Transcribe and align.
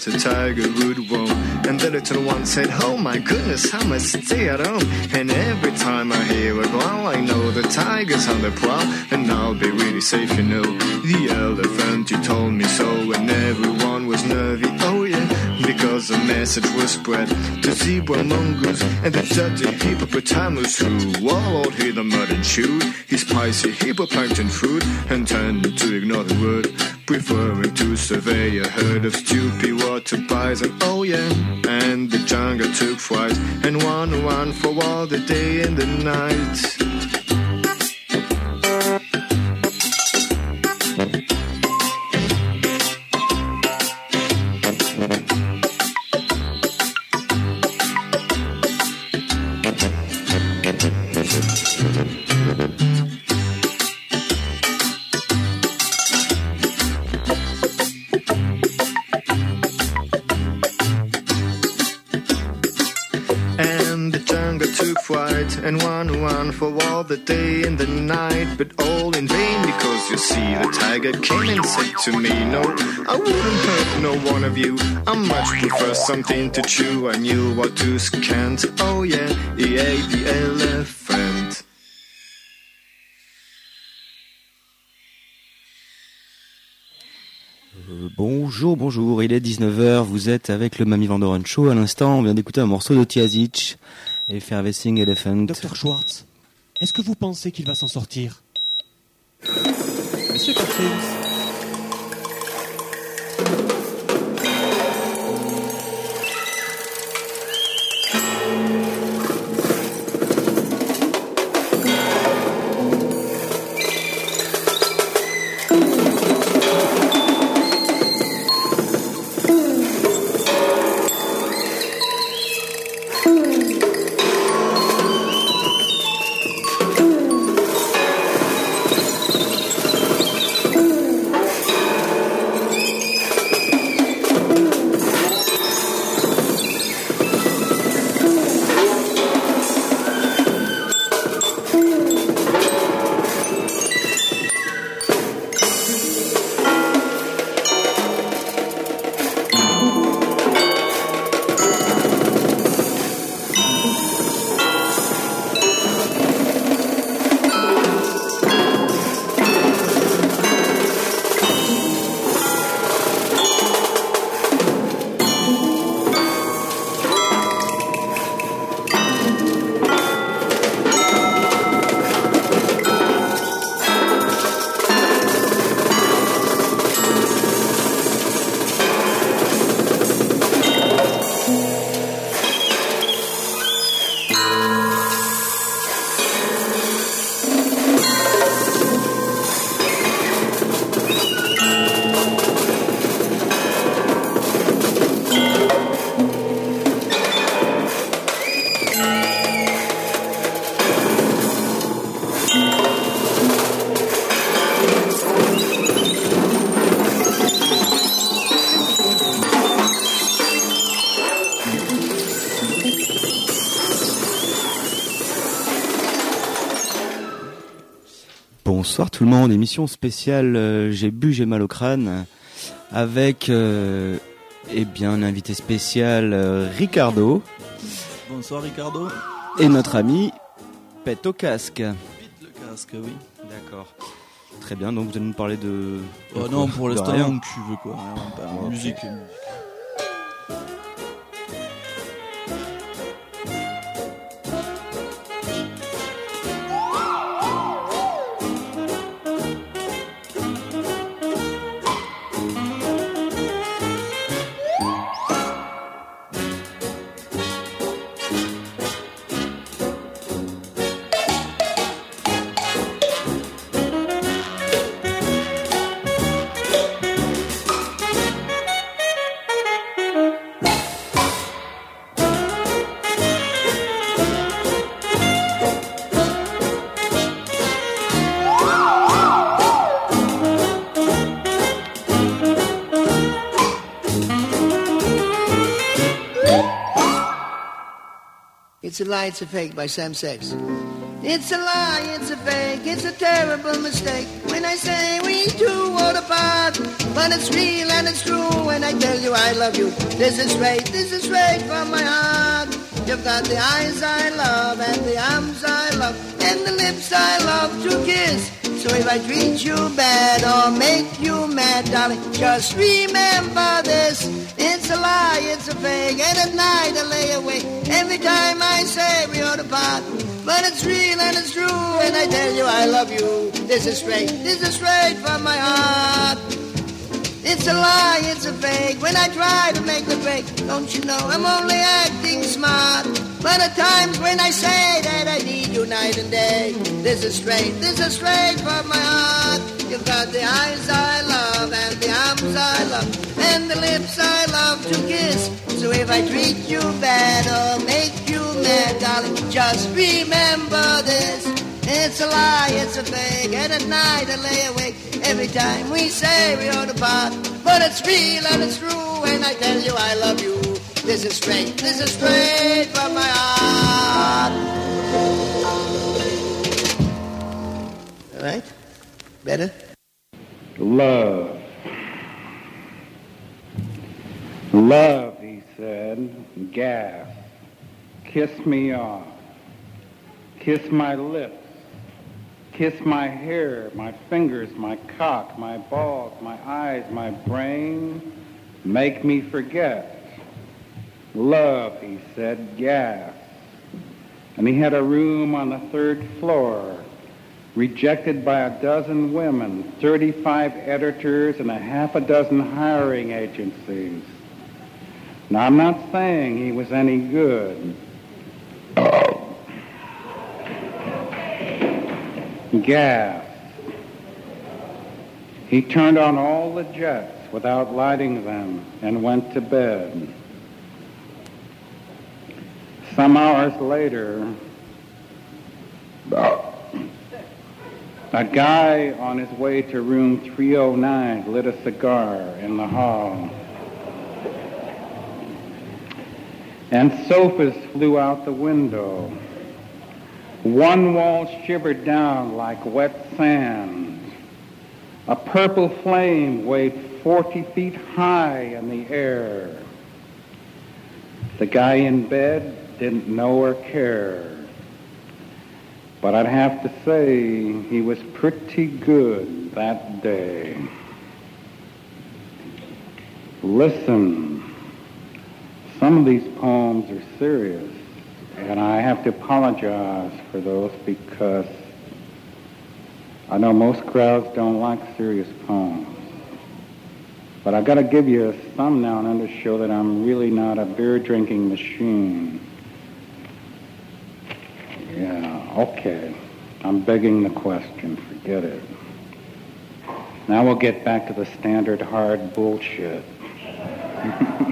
because 0.00 0.22
the 0.22 0.30
tiger 0.30 0.62
would 0.62 1.10
won. 1.10 1.30
And 1.68 1.78
the 1.78 1.90
little 1.90 2.22
one 2.22 2.46
said, 2.46 2.68
Oh 2.82 2.96
my 2.96 3.18
goodness, 3.18 3.72
I 3.74 3.84
must 3.84 4.24
stay 4.24 4.48
at 4.48 4.64
home. 4.64 4.82
And 5.12 5.30
every 5.30 5.72
time 5.72 6.12
I 6.12 6.22
hear 6.24 6.60
a 6.60 6.66
growl, 6.68 7.06
I 7.06 7.20
know 7.20 7.50
the 7.50 7.62
tiger's 7.62 8.28
on 8.28 8.40
the 8.42 8.50
prowl. 8.50 8.82
And 9.10 9.30
I'll 9.30 9.54
be 9.54 9.70
really 9.70 10.00
safe, 10.00 10.36
you 10.36 10.42
know. 10.42 10.62
The 10.62 11.28
elephant, 11.30 12.10
you 12.10 12.22
told 12.22 12.52
me 12.54 12.64
so, 12.64 13.12
and 13.12 13.30
everyone 13.30 14.06
was 14.06 14.24
nervy. 14.24 14.68
Oh 14.80 15.04
yeah, 15.04 15.26
because 15.66 16.08
the 16.08 16.18
message 16.18 16.68
was 16.74 16.92
spread 16.92 17.28
to 17.62 17.72
zebra 17.72 18.24
mongoose 18.24 18.82
and 19.04 19.14
the 19.14 19.22
dirty 19.34 19.70
hippopotamus 19.84 20.78
who 20.78 21.12
wallowed 21.24 21.78
in 21.80 21.94
the 21.94 22.04
mud 22.04 22.30
and 22.30 22.44
chewed 22.44 22.82
his 23.06 23.22
spicy 23.22 23.72
hippoplankton 23.72 24.50
food 24.50 24.82
and 25.10 25.26
tended 25.26 25.76
to 25.78 25.96
ignore 25.96 26.24
the 26.24 26.34
word 26.40 26.99
preferring 27.10 27.74
to 27.74 27.96
survey 27.96 28.58
a 28.58 28.68
herd 28.68 29.04
of 29.04 29.12
stupid 29.16 29.72
water 29.82 30.16
bison. 30.28 30.72
Oh 30.82 31.02
yeah, 31.02 31.28
and 31.66 32.08
the 32.08 32.18
jungle 32.18 32.72
took 32.72 33.00
flight 33.00 33.36
and 33.64 33.82
one 33.82 34.24
one 34.24 34.52
for 34.52 34.72
all 34.84 35.08
the 35.08 35.18
day 35.18 35.62
and 35.62 35.76
the 35.76 35.86
night. 35.86 36.79
And 65.62 65.82
one 65.82 66.22
one 66.22 66.52
for 66.52 66.72
all 66.84 67.04
the 67.04 67.16
day 67.16 67.62
and 67.62 67.78
the 67.78 67.86
night, 67.86 68.56
but 68.56 68.68
all 68.80 69.14
in 69.16 69.26
vain 69.28 69.66
because 69.66 70.10
you 70.10 70.18
see 70.18 70.54
the 70.54 70.70
tiger 70.80 71.12
came 71.12 71.48
and 71.48 71.64
said 71.64 71.94
to 72.04 72.18
me, 72.18 72.28
No, 72.28 72.62
I 73.08 73.16
wouldn't 73.16 73.60
hurt 73.66 74.02
no 74.02 74.32
one 74.32 74.44
of 74.44 74.56
you. 74.56 74.76
I 75.06 75.14
much 75.14 75.48
prefer 75.60 75.94
something 75.94 76.50
to 76.52 76.62
chew. 76.62 77.10
I 77.10 77.16
knew 77.16 77.54
what 77.54 77.76
to 77.78 77.98
scant. 77.98 78.64
Oh 78.80 79.02
yeah, 79.02 79.28
he 79.56 79.78
ate 79.78 80.08
the 80.10 80.22
elephant. 80.28 80.99
Bonjour, 88.20 88.76
bonjour, 88.76 89.22
il 89.22 89.32
est 89.32 89.40
19h, 89.40 90.02
vous 90.02 90.28
êtes 90.28 90.50
avec 90.50 90.78
le 90.78 90.84
Mami 90.84 91.06
Vandoren 91.06 91.46
Show. 91.46 91.70
À 91.70 91.74
l'instant, 91.74 92.18
on 92.18 92.22
vient 92.22 92.34
d'écouter 92.34 92.60
un 92.60 92.66
morceau 92.66 92.94
de 92.94 93.02
Tiazic. 93.02 93.78
Effervescing 94.28 94.98
Elephant. 94.98 95.36
Docteur 95.36 95.74
Schwartz, 95.74 96.26
est-ce 96.82 96.92
que 96.92 97.00
vous 97.00 97.14
pensez 97.14 97.50
qu'il 97.50 97.64
va 97.64 97.74
s'en 97.74 97.88
sortir? 97.88 98.42
Monsieur 100.34 100.52
Perkins 100.52 101.19
tout 219.20 219.26
le 219.26 219.32
monde, 219.32 219.52
émission 219.52 219.86
spéciale 219.86 220.56
euh, 220.56 220.92
J'ai 220.92 221.10
bu, 221.10 221.34
j'ai 221.34 221.44
mal 221.44 221.60
au 221.60 221.68
crâne 221.68 222.24
avec 222.90 223.50
euh, 223.50 224.16
eh 224.72 224.86
bien 224.86 225.10
un 225.10 225.22
invité 225.22 225.52
spécial 225.52 226.32
euh, 226.32 226.70
Ricardo. 226.78 227.42
Bonsoir 228.30 228.62
Ricardo. 228.62 229.08
Et 229.58 229.68
notre 229.68 229.96
ami 229.96 230.32
Pète 231.04 231.26
au 231.26 231.34
casque. 231.34 231.80
le 231.80 232.48
casque, 232.66 232.94
oui. 232.94 233.12
D'accord. 233.50 233.88
Très 234.62 234.74
bien, 234.74 234.90
donc 234.90 235.10
vous 235.10 235.16
allez 235.18 235.26
nous 235.26 235.34
parler 235.34 235.58
de. 235.58 235.98
Oh 236.34 236.48
non, 236.50 236.66
pour 236.66 236.88
l'instant, 236.88 237.12
tu 237.12 237.60
veux 237.68 237.76
quoi? 237.82 237.98
musique. 238.70 238.96
It's 238.96 239.04
a 239.04 239.49
lie, 289.10 289.26
it's 289.26 289.42
a 289.42 289.46
fake 289.46 289.74
by 289.74 289.86
Sam 289.86 290.14
Sachs. 290.14 290.54
It's 291.22 291.50
a 291.50 291.58
lie, 291.58 292.16
it's 292.16 292.30
a 292.30 292.36
fake, 292.36 292.82
it's 292.84 293.04
a 293.04 293.12
terrible 293.12 293.78
mistake 293.80 294.28
when 294.46 294.64
I 294.64 294.76
say 294.76 295.18
we 295.20 295.46
two 295.46 295.90
were 295.94 296.16
apart. 296.16 296.78
But 297.12 297.32
it's 297.32 297.50
real 297.50 297.90
and 297.90 298.06
it's 298.06 298.22
true 298.22 298.48
when 298.64 298.84
I 298.84 298.92
tell 298.92 299.18
you 299.18 299.32
I 299.34 299.52
love 299.52 299.76
you. 299.76 299.90
This 300.16 300.38
is 300.38 300.52
straight, 300.52 300.86
this 300.86 301.12
is 301.12 301.24
straight 301.24 301.62
from 301.62 301.90
my 301.90 302.02
heart. 302.02 302.89
You've 303.10 303.24
got 303.24 303.42
the 303.42 303.58
eyes 303.58 304.04
I 304.04 304.28
love 304.28 304.78
and 304.78 305.04
the 305.04 305.18
arms 305.18 305.64
I 305.64 305.90
love 305.96 306.14
and 306.40 306.60
the 306.64 306.70
lips 306.70 307.12
I 307.12 307.38
love 307.44 307.82
to 307.82 308.04
kiss. 308.04 308.52
So 308.80 308.94
if 308.94 309.04
I 309.08 309.18
treat 309.18 309.64
you 309.64 309.74
bad 309.96 310.44
or 310.46 310.70
make 310.78 311.18
you 311.18 311.48
mad, 311.48 311.86
darling, 311.86 312.20
just 312.32 312.76
remember 312.76 313.82
this. 313.82 314.28
It's 314.56 314.88
a 314.90 314.94
lie, 314.94 315.40
it's 315.42 315.66
a 315.66 315.74
fake, 315.74 316.20
and 316.20 316.38
at 316.38 316.54
night 316.54 316.92
I 316.96 317.02
lay 317.10 317.32
awake. 317.32 317.64
Every 317.88 318.18
time 318.18 318.62
I 318.62 318.84
say 318.84 319.26
we 319.32 319.42
ought 319.42 319.58
to 319.58 319.64
part. 319.64 320.04
But 320.46 320.62
it's 320.68 320.84
real 320.84 321.20
and 321.20 321.36
it's 321.36 321.52
true, 321.52 321.66
and 321.66 322.14
I 322.14 322.26
tell 322.26 322.54
you 322.54 322.62
I 322.64 322.86
love 322.86 323.10
you. 323.10 323.50
This 323.66 323.86
is 323.86 323.98
straight, 323.98 324.28
this 324.46 324.62
is 324.62 324.76
straight 324.76 325.16
from 325.16 325.42
my 325.42 325.56
heart. 325.56 326.59
It's 327.42 327.66
a 327.66 327.72
lie, 327.72 328.20
it's 328.24 328.44
a 328.44 328.52
fake. 328.52 329.00
When 329.00 329.16
I 329.16 329.28
try 329.28 329.72
to 329.74 329.80
make 329.82 330.04
the 330.04 330.16
break, 330.16 330.44
don't 330.66 330.94
you 330.94 331.02
know 331.04 331.18
I'm 331.18 331.46
only 331.46 331.76
acting 331.76 332.42
smart? 332.42 333.06
But 333.42 333.60
at 333.60 333.74
times 333.74 334.20
when 334.20 334.38
I 334.38 334.50
say 334.50 335.00
that 335.02 335.26
I 335.26 335.38
need 335.38 335.68
you 335.68 335.86
night 335.86 336.18
and 336.18 336.30
day, 336.30 336.72
this 337.02 337.24
is 337.24 337.36
straight, 337.36 337.72
this 337.80 337.98
is 337.98 338.16
straight 338.16 338.60
from 338.60 338.88
my 338.88 339.00
heart. 339.00 339.62
You've 339.88 340.04
got 340.04 340.28
the 340.28 340.44
eyes 340.44 340.88
I 340.90 341.22
love 341.22 341.72
and 341.72 341.96
the 341.96 342.10
arms 342.12 342.56
I 342.56 342.84
love 342.84 343.38
and 343.38 343.70
the 343.70 343.80
lips 343.80 344.18
I 344.20 344.44
love 344.52 344.86
to 344.86 344.94
kiss. 345.08 345.48
So 345.80 345.90
if 345.92 346.10
I 346.10 346.20
treat 346.28 346.68
you 346.68 346.80
bad 347.00 347.48
or 347.48 347.84
make 347.86 348.28
you 348.28 348.42
mad, 348.62 349.00
darling, 349.00 349.50
just 349.50 349.88
remember 349.96 351.02
this. 351.02 351.69
It's 351.92 352.20
a 352.20 352.26
lie, 352.28 352.68
it's 352.70 352.96
a 352.96 353.02
fake, 353.02 353.52
and 353.52 353.72
at 353.72 353.84
night 353.86 354.26
I 354.28 354.36
lay 354.36 354.66
awake 354.66 354.94
every 355.24 355.48
time 355.48 355.90
we 355.90 356.08
say 356.08 356.56
we 356.56 356.68
ought 356.68 356.88
to 356.88 356.94
part. 356.94 357.32
But 357.64 357.82
it's 357.82 358.00
real 358.06 358.46
and 358.46 358.62
it's 358.62 358.78
true, 358.78 359.24
and 359.24 359.44
I 359.44 359.54
tell 359.54 359.80
you 359.80 359.92
I 359.96 360.14
love 360.14 360.40
you. 360.40 360.54
This 361.04 361.24
is 361.24 361.36
straight, 361.36 361.76
this 361.78 362.00
is 362.00 362.12
straight 362.14 362.86
from 362.94 363.14
my 363.14 363.26
heart. 363.26 364.52
All 368.36 368.42
right? 368.42 368.64
Better? 369.42 369.72
Love. 370.78 371.60
Love, 374.72 375.40
he 375.40 375.64
said. 375.76 376.70
Gas. 376.70 377.26
Kiss 378.24 378.64
me 378.64 378.92
off. 378.92 379.26
Kiss 380.60 380.88
my 380.92 381.16
lips. 381.16 381.59
Kiss 382.80 382.98
my 383.04 383.28
hair, 383.28 383.90
my 383.92 384.10
fingers, 384.30 384.70
my 384.74 384.96
cock, 385.18 385.58
my 385.58 385.76
balls, 385.76 386.32
my 386.40 386.58
eyes, 386.64 387.04
my 387.10 387.30
brain. 387.30 388.32
Make 388.86 389.22
me 389.22 389.42
forget. 389.42 390.18
Love, 391.34 392.00
he 392.00 392.18
said. 392.34 392.78
Gas. 392.78 393.34
And 394.56 394.66
he 394.66 394.78
had 394.78 394.94
a 394.94 395.02
room 395.02 395.54
on 395.54 395.68
the 395.68 395.78
third 395.92 396.26
floor 396.38 397.04
rejected 397.76 398.46
by 398.46 398.60
a 398.60 398.80
dozen 398.80 399.34
women, 399.34 399.82
35 400.00 400.72
editors, 400.74 401.60
and 401.60 401.70
a 401.70 401.78
half 401.78 402.14
a 402.14 402.20
dozen 402.22 402.60
hiring 402.60 403.32
agencies. 403.32 404.24
Now, 405.50 405.66
I'm 405.66 405.76
not 405.76 406.00
saying 406.12 406.56
he 406.56 406.72
was 406.72 406.90
any 406.92 407.18
good. 407.18 407.94
Gas. 412.78 413.46
He 415.68 415.82
turned 415.82 416.18
on 416.18 416.38
all 416.38 416.74
the 416.74 416.84
jets 416.84 417.52
without 417.52 417.92
lighting 417.92 418.44
them 418.44 418.84
and 419.02 419.22
went 419.22 419.52
to 419.54 419.60
bed. 419.60 420.32
Some 423.14 423.36
hours 423.36 423.74
later, 423.80 424.54
a 428.32 428.44
guy 428.44 429.12
on 429.18 429.38
his 429.38 429.50
way 429.58 429.82
to 429.82 430.00
room 430.02 430.40
309 430.54 431.52
lit 431.52 431.66
a 431.66 431.82
cigar 431.82 432.36
in 432.60 432.76
the 432.76 432.86
hall. 432.86 433.50
And 436.92 437.26
sofas 437.26 437.74
flew 437.92 438.18
out 438.18 438.44
the 438.44 438.52
window. 438.52 439.32
One 440.62 441.14
wall 441.14 441.46
shivered 441.64 442.04
down 442.04 442.56
like 442.56 442.84
wet 442.84 443.14
sand. 443.36 444.32
A 445.26 445.36
purple 445.36 445.88
flame 445.88 446.66
waved 446.66 447.22
40 447.22 447.62
feet 447.74 447.94
high 447.94 448.60
in 448.60 448.90
the 448.90 449.08
air. 449.08 449.70
The 451.58 451.66
guy 451.66 451.94
in 451.94 452.28
bed 452.28 452.98
didn't 452.98 453.28
know 453.28 453.52
or 453.52 453.74
care. 453.74 454.56
But 456.20 456.34
I'd 456.34 456.46
have 456.46 456.82
to 456.82 456.92
say 457.04 457.72
he 457.82 458.02
was 458.02 458.18
pretty 458.34 458.86
good 458.86 459.72
that 459.72 460.22
day. 460.22 460.76
Listen, 463.62 464.74
some 465.98 466.18
of 466.18 466.24
these 466.24 466.46
poems 466.58 467.10
are 467.10 467.38
serious, 467.38 467.89
and 468.68 468.78
I 468.80 469.00
have 469.00 469.22
to 469.24 469.30
apologize 469.30 470.32
for 470.50 470.60
those 470.60 470.92
because 471.06 471.66
I 473.48 473.58
know 473.58 473.72
most 473.72 474.06
crowds 474.06 474.48
don't 474.54 474.80
like 474.80 475.00
serious 475.16 475.48
poems. 475.66 476.06
But 477.64 477.74
I've 477.74 477.84
got 477.84 477.96
to 477.96 478.02
give 478.02 478.28
you 478.28 478.56
some 478.76 479.02
now 479.02 479.18
and 479.18 479.46
to 479.46 479.62
show 479.62 479.78
that 479.78 479.90
I'm 479.90 480.24
really 480.24 480.50
not 480.50 480.78
a 480.78 480.84
beer 480.84 481.18
drinking 481.18 481.68
machine. 481.68 482.60
Yeah, 485.14 485.74
okay. 485.76 486.34
I'm 486.84 487.02
begging 487.02 487.42
the 487.42 487.50
question. 487.50 488.16
Forget 488.16 488.64
it. 488.64 488.82
Now 490.48 490.64
we'll 490.64 490.76
get 490.76 491.04
back 491.04 491.26
to 491.26 491.32
the 491.32 491.44
standard 491.46 492.00
hard 492.00 492.54
bullshit. 492.54 493.24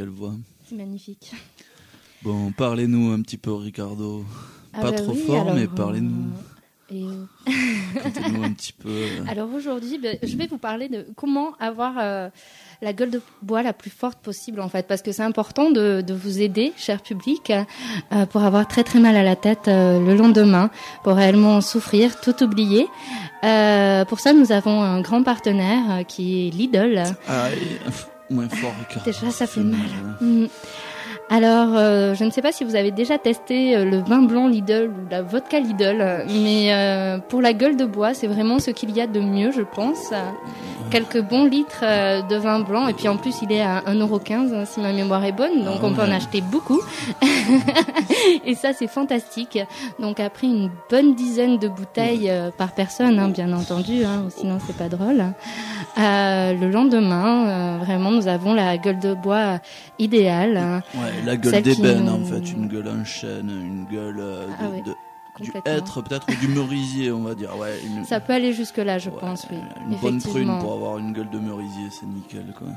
quelle 0.00 0.08
voix. 0.08 0.32
C'est 0.66 0.76
magnifique. 0.76 1.30
Bon, 2.22 2.52
parlez-nous 2.52 3.12
un 3.12 3.20
petit 3.20 3.36
peu, 3.36 3.52
Ricardo. 3.52 4.24
Ah 4.72 4.80
Pas 4.80 4.92
bah 4.92 4.96
trop 4.96 5.12
oui, 5.12 5.18
fort, 5.26 5.42
alors, 5.42 5.54
mais 5.54 5.66
parlez-nous. 5.66 6.30
euh, 6.90 6.94
et, 6.94 7.04
euh, 7.04 8.42
un 8.44 8.52
petit 8.52 8.72
peu. 8.72 9.04
Alors 9.28 9.52
aujourd'hui, 9.52 9.98
ben, 9.98 10.16
je 10.22 10.36
vais 10.38 10.46
vous 10.46 10.56
parler 10.56 10.88
de 10.88 11.06
comment 11.16 11.50
avoir 11.60 11.96
euh, 11.98 12.30
la 12.80 12.94
gueule 12.94 13.10
de 13.10 13.20
bois 13.42 13.62
la 13.62 13.74
plus 13.74 13.90
forte 13.90 14.18
possible 14.20 14.62
en 14.62 14.70
fait, 14.70 14.86
parce 14.88 15.02
que 15.02 15.12
c'est 15.12 15.22
important 15.22 15.70
de, 15.70 16.00
de 16.00 16.14
vous 16.14 16.40
aider, 16.40 16.72
cher 16.78 17.02
public, 17.02 17.52
euh, 18.12 18.24
pour 18.24 18.42
avoir 18.42 18.66
très 18.68 18.84
très 18.84 19.00
mal 19.00 19.16
à 19.16 19.22
la 19.22 19.36
tête 19.36 19.68
euh, 19.68 20.00
le 20.02 20.14
lendemain, 20.16 20.70
pour 21.04 21.12
réellement 21.12 21.60
souffrir, 21.60 22.18
tout 22.22 22.42
oublier. 22.42 22.86
Pour 24.08 24.18
ça, 24.20 24.32
nous 24.32 24.50
avons 24.50 24.82
un 24.82 25.02
grand 25.02 25.22
partenaire 25.22 26.06
qui 26.06 26.48
est 26.48 26.50
Lidl. 26.50 27.02
Ah, 27.28 27.48
moins 28.30 28.48
fort, 28.48 28.74
Ricardo. 28.78 29.10
Déjà, 29.10 29.30
ça 29.30 29.46
fait 29.46 29.62
mal. 29.62 29.80
Mm. 30.20 30.46
Alors, 31.32 31.76
euh, 31.76 32.14
je 32.14 32.24
ne 32.24 32.30
sais 32.30 32.42
pas 32.42 32.50
si 32.50 32.64
vous 32.64 32.74
avez 32.74 32.90
déjà 32.90 33.16
testé 33.16 33.76
euh, 33.76 33.84
le 33.84 33.98
vin 33.98 34.22
blanc 34.22 34.48
Lidl 34.48 34.90
ou 34.90 35.08
la 35.08 35.22
vodka 35.22 35.60
Lidl, 35.60 36.24
mais 36.42 36.74
euh, 36.74 37.18
pour 37.18 37.40
la 37.40 37.52
gueule 37.52 37.76
de 37.76 37.84
bois, 37.84 38.14
c'est 38.14 38.26
vraiment 38.26 38.58
ce 38.58 38.72
qu'il 38.72 38.90
y 38.90 39.00
a 39.00 39.06
de 39.06 39.20
mieux, 39.20 39.52
je 39.52 39.62
pense. 39.62 40.12
Quelques 40.90 41.20
bons 41.22 41.44
litres 41.44 41.84
de 42.28 42.34
vin 42.36 42.58
blanc, 42.58 42.88
et 42.88 42.94
puis 42.94 43.06
en 43.06 43.16
plus, 43.16 43.42
il 43.42 43.52
est 43.52 43.60
à 43.60 43.80
1,15€ 43.86 44.52
hein, 44.52 44.64
si 44.64 44.80
ma 44.80 44.92
mémoire 44.92 45.24
est 45.24 45.30
bonne, 45.30 45.62
donc 45.64 45.76
Ah 45.82 45.84
on 45.86 45.92
peut 45.92 46.02
en 46.02 46.10
acheter 46.10 46.40
beaucoup. 46.40 46.80
et 48.44 48.56
ça, 48.56 48.72
c'est 48.72 48.88
fantastique. 48.88 49.56
Donc 50.00 50.18
après 50.18 50.48
une 50.48 50.68
bonne 50.90 51.14
dizaine 51.14 51.58
de 51.58 51.68
bouteilles 51.68 52.32
par 52.58 52.72
personne, 52.72 53.20
hein, 53.20 53.28
bien 53.28 53.52
entendu, 53.52 54.02
hein, 54.04 54.24
sinon 54.30 54.58
c'est 54.66 54.76
pas 54.76 54.88
drôle. 54.88 55.22
Euh, 55.96 56.54
le 56.54 56.70
lendemain, 56.70 57.78
vraiment, 57.78 58.10
nous 58.10 58.26
avons 58.26 58.52
la 58.52 58.76
gueule 58.76 58.98
de 58.98 59.14
bois 59.14 59.60
idéale. 60.00 60.56
hein. 60.56 60.82
Ouais, 60.96 61.19
la 61.24 61.36
gueule 61.36 61.62
d'ébène, 61.62 62.04
nous- 62.04 62.12
en 62.12 62.24
fait. 62.24 62.52
Une 62.52 62.68
gueule 62.68 62.88
en 62.88 63.04
chêne, 63.04 63.50
une 63.50 63.84
gueule 63.86 64.18
euh, 64.20 64.46
de, 64.46 64.52
Ah 64.60 64.68
ouais, 64.68 64.82
de- 64.82 64.94
du 65.44 65.52
être, 65.64 66.02
peut-être, 66.02 66.26
ou 66.30 66.34
du 66.40 66.48
merisier, 66.48 67.10
on 67.12 67.22
va 67.22 67.34
dire. 67.34 67.56
Ouais, 67.56 67.80
une, 67.86 68.04
Ça 68.04 68.20
peut 68.20 68.32
aller 68.34 68.52
jusque 68.52 68.76
là, 68.78 68.98
je 68.98 69.10
ouais, 69.10 69.16
pense, 69.20 69.46
oui. 69.50 69.56
Une 69.88 69.96
bonne 69.96 70.20
prune 70.20 70.58
pour 70.60 70.72
avoir 70.74 70.98
une 70.98 71.12
gueule 71.12 71.30
de 71.30 71.38
merisier, 71.38 71.88
c'est 71.90 72.06
nickel, 72.06 72.52
quoi. 72.58 72.68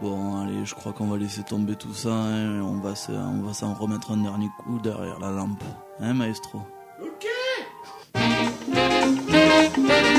Bon, 0.00 0.40
allez, 0.42 0.64
je 0.64 0.74
crois 0.74 0.92
qu'on 0.92 1.06
va 1.06 1.16
laisser 1.18 1.42
tomber 1.42 1.76
tout 1.76 1.92
ça, 1.94 2.10
hein, 2.12 2.56
et 2.56 2.60
on 2.60 2.80
va 2.80 2.94
se- 2.94 3.12
on 3.12 3.42
va 3.42 3.52
s'en 3.52 3.74
remettre 3.74 4.10
un 4.12 4.16
dernier 4.16 4.48
coup 4.58 4.78
derrière 4.82 5.18
la 5.20 5.30
lampe. 5.30 5.62
Hein, 6.00 6.14
maestro? 6.14 6.62
I 9.84 10.11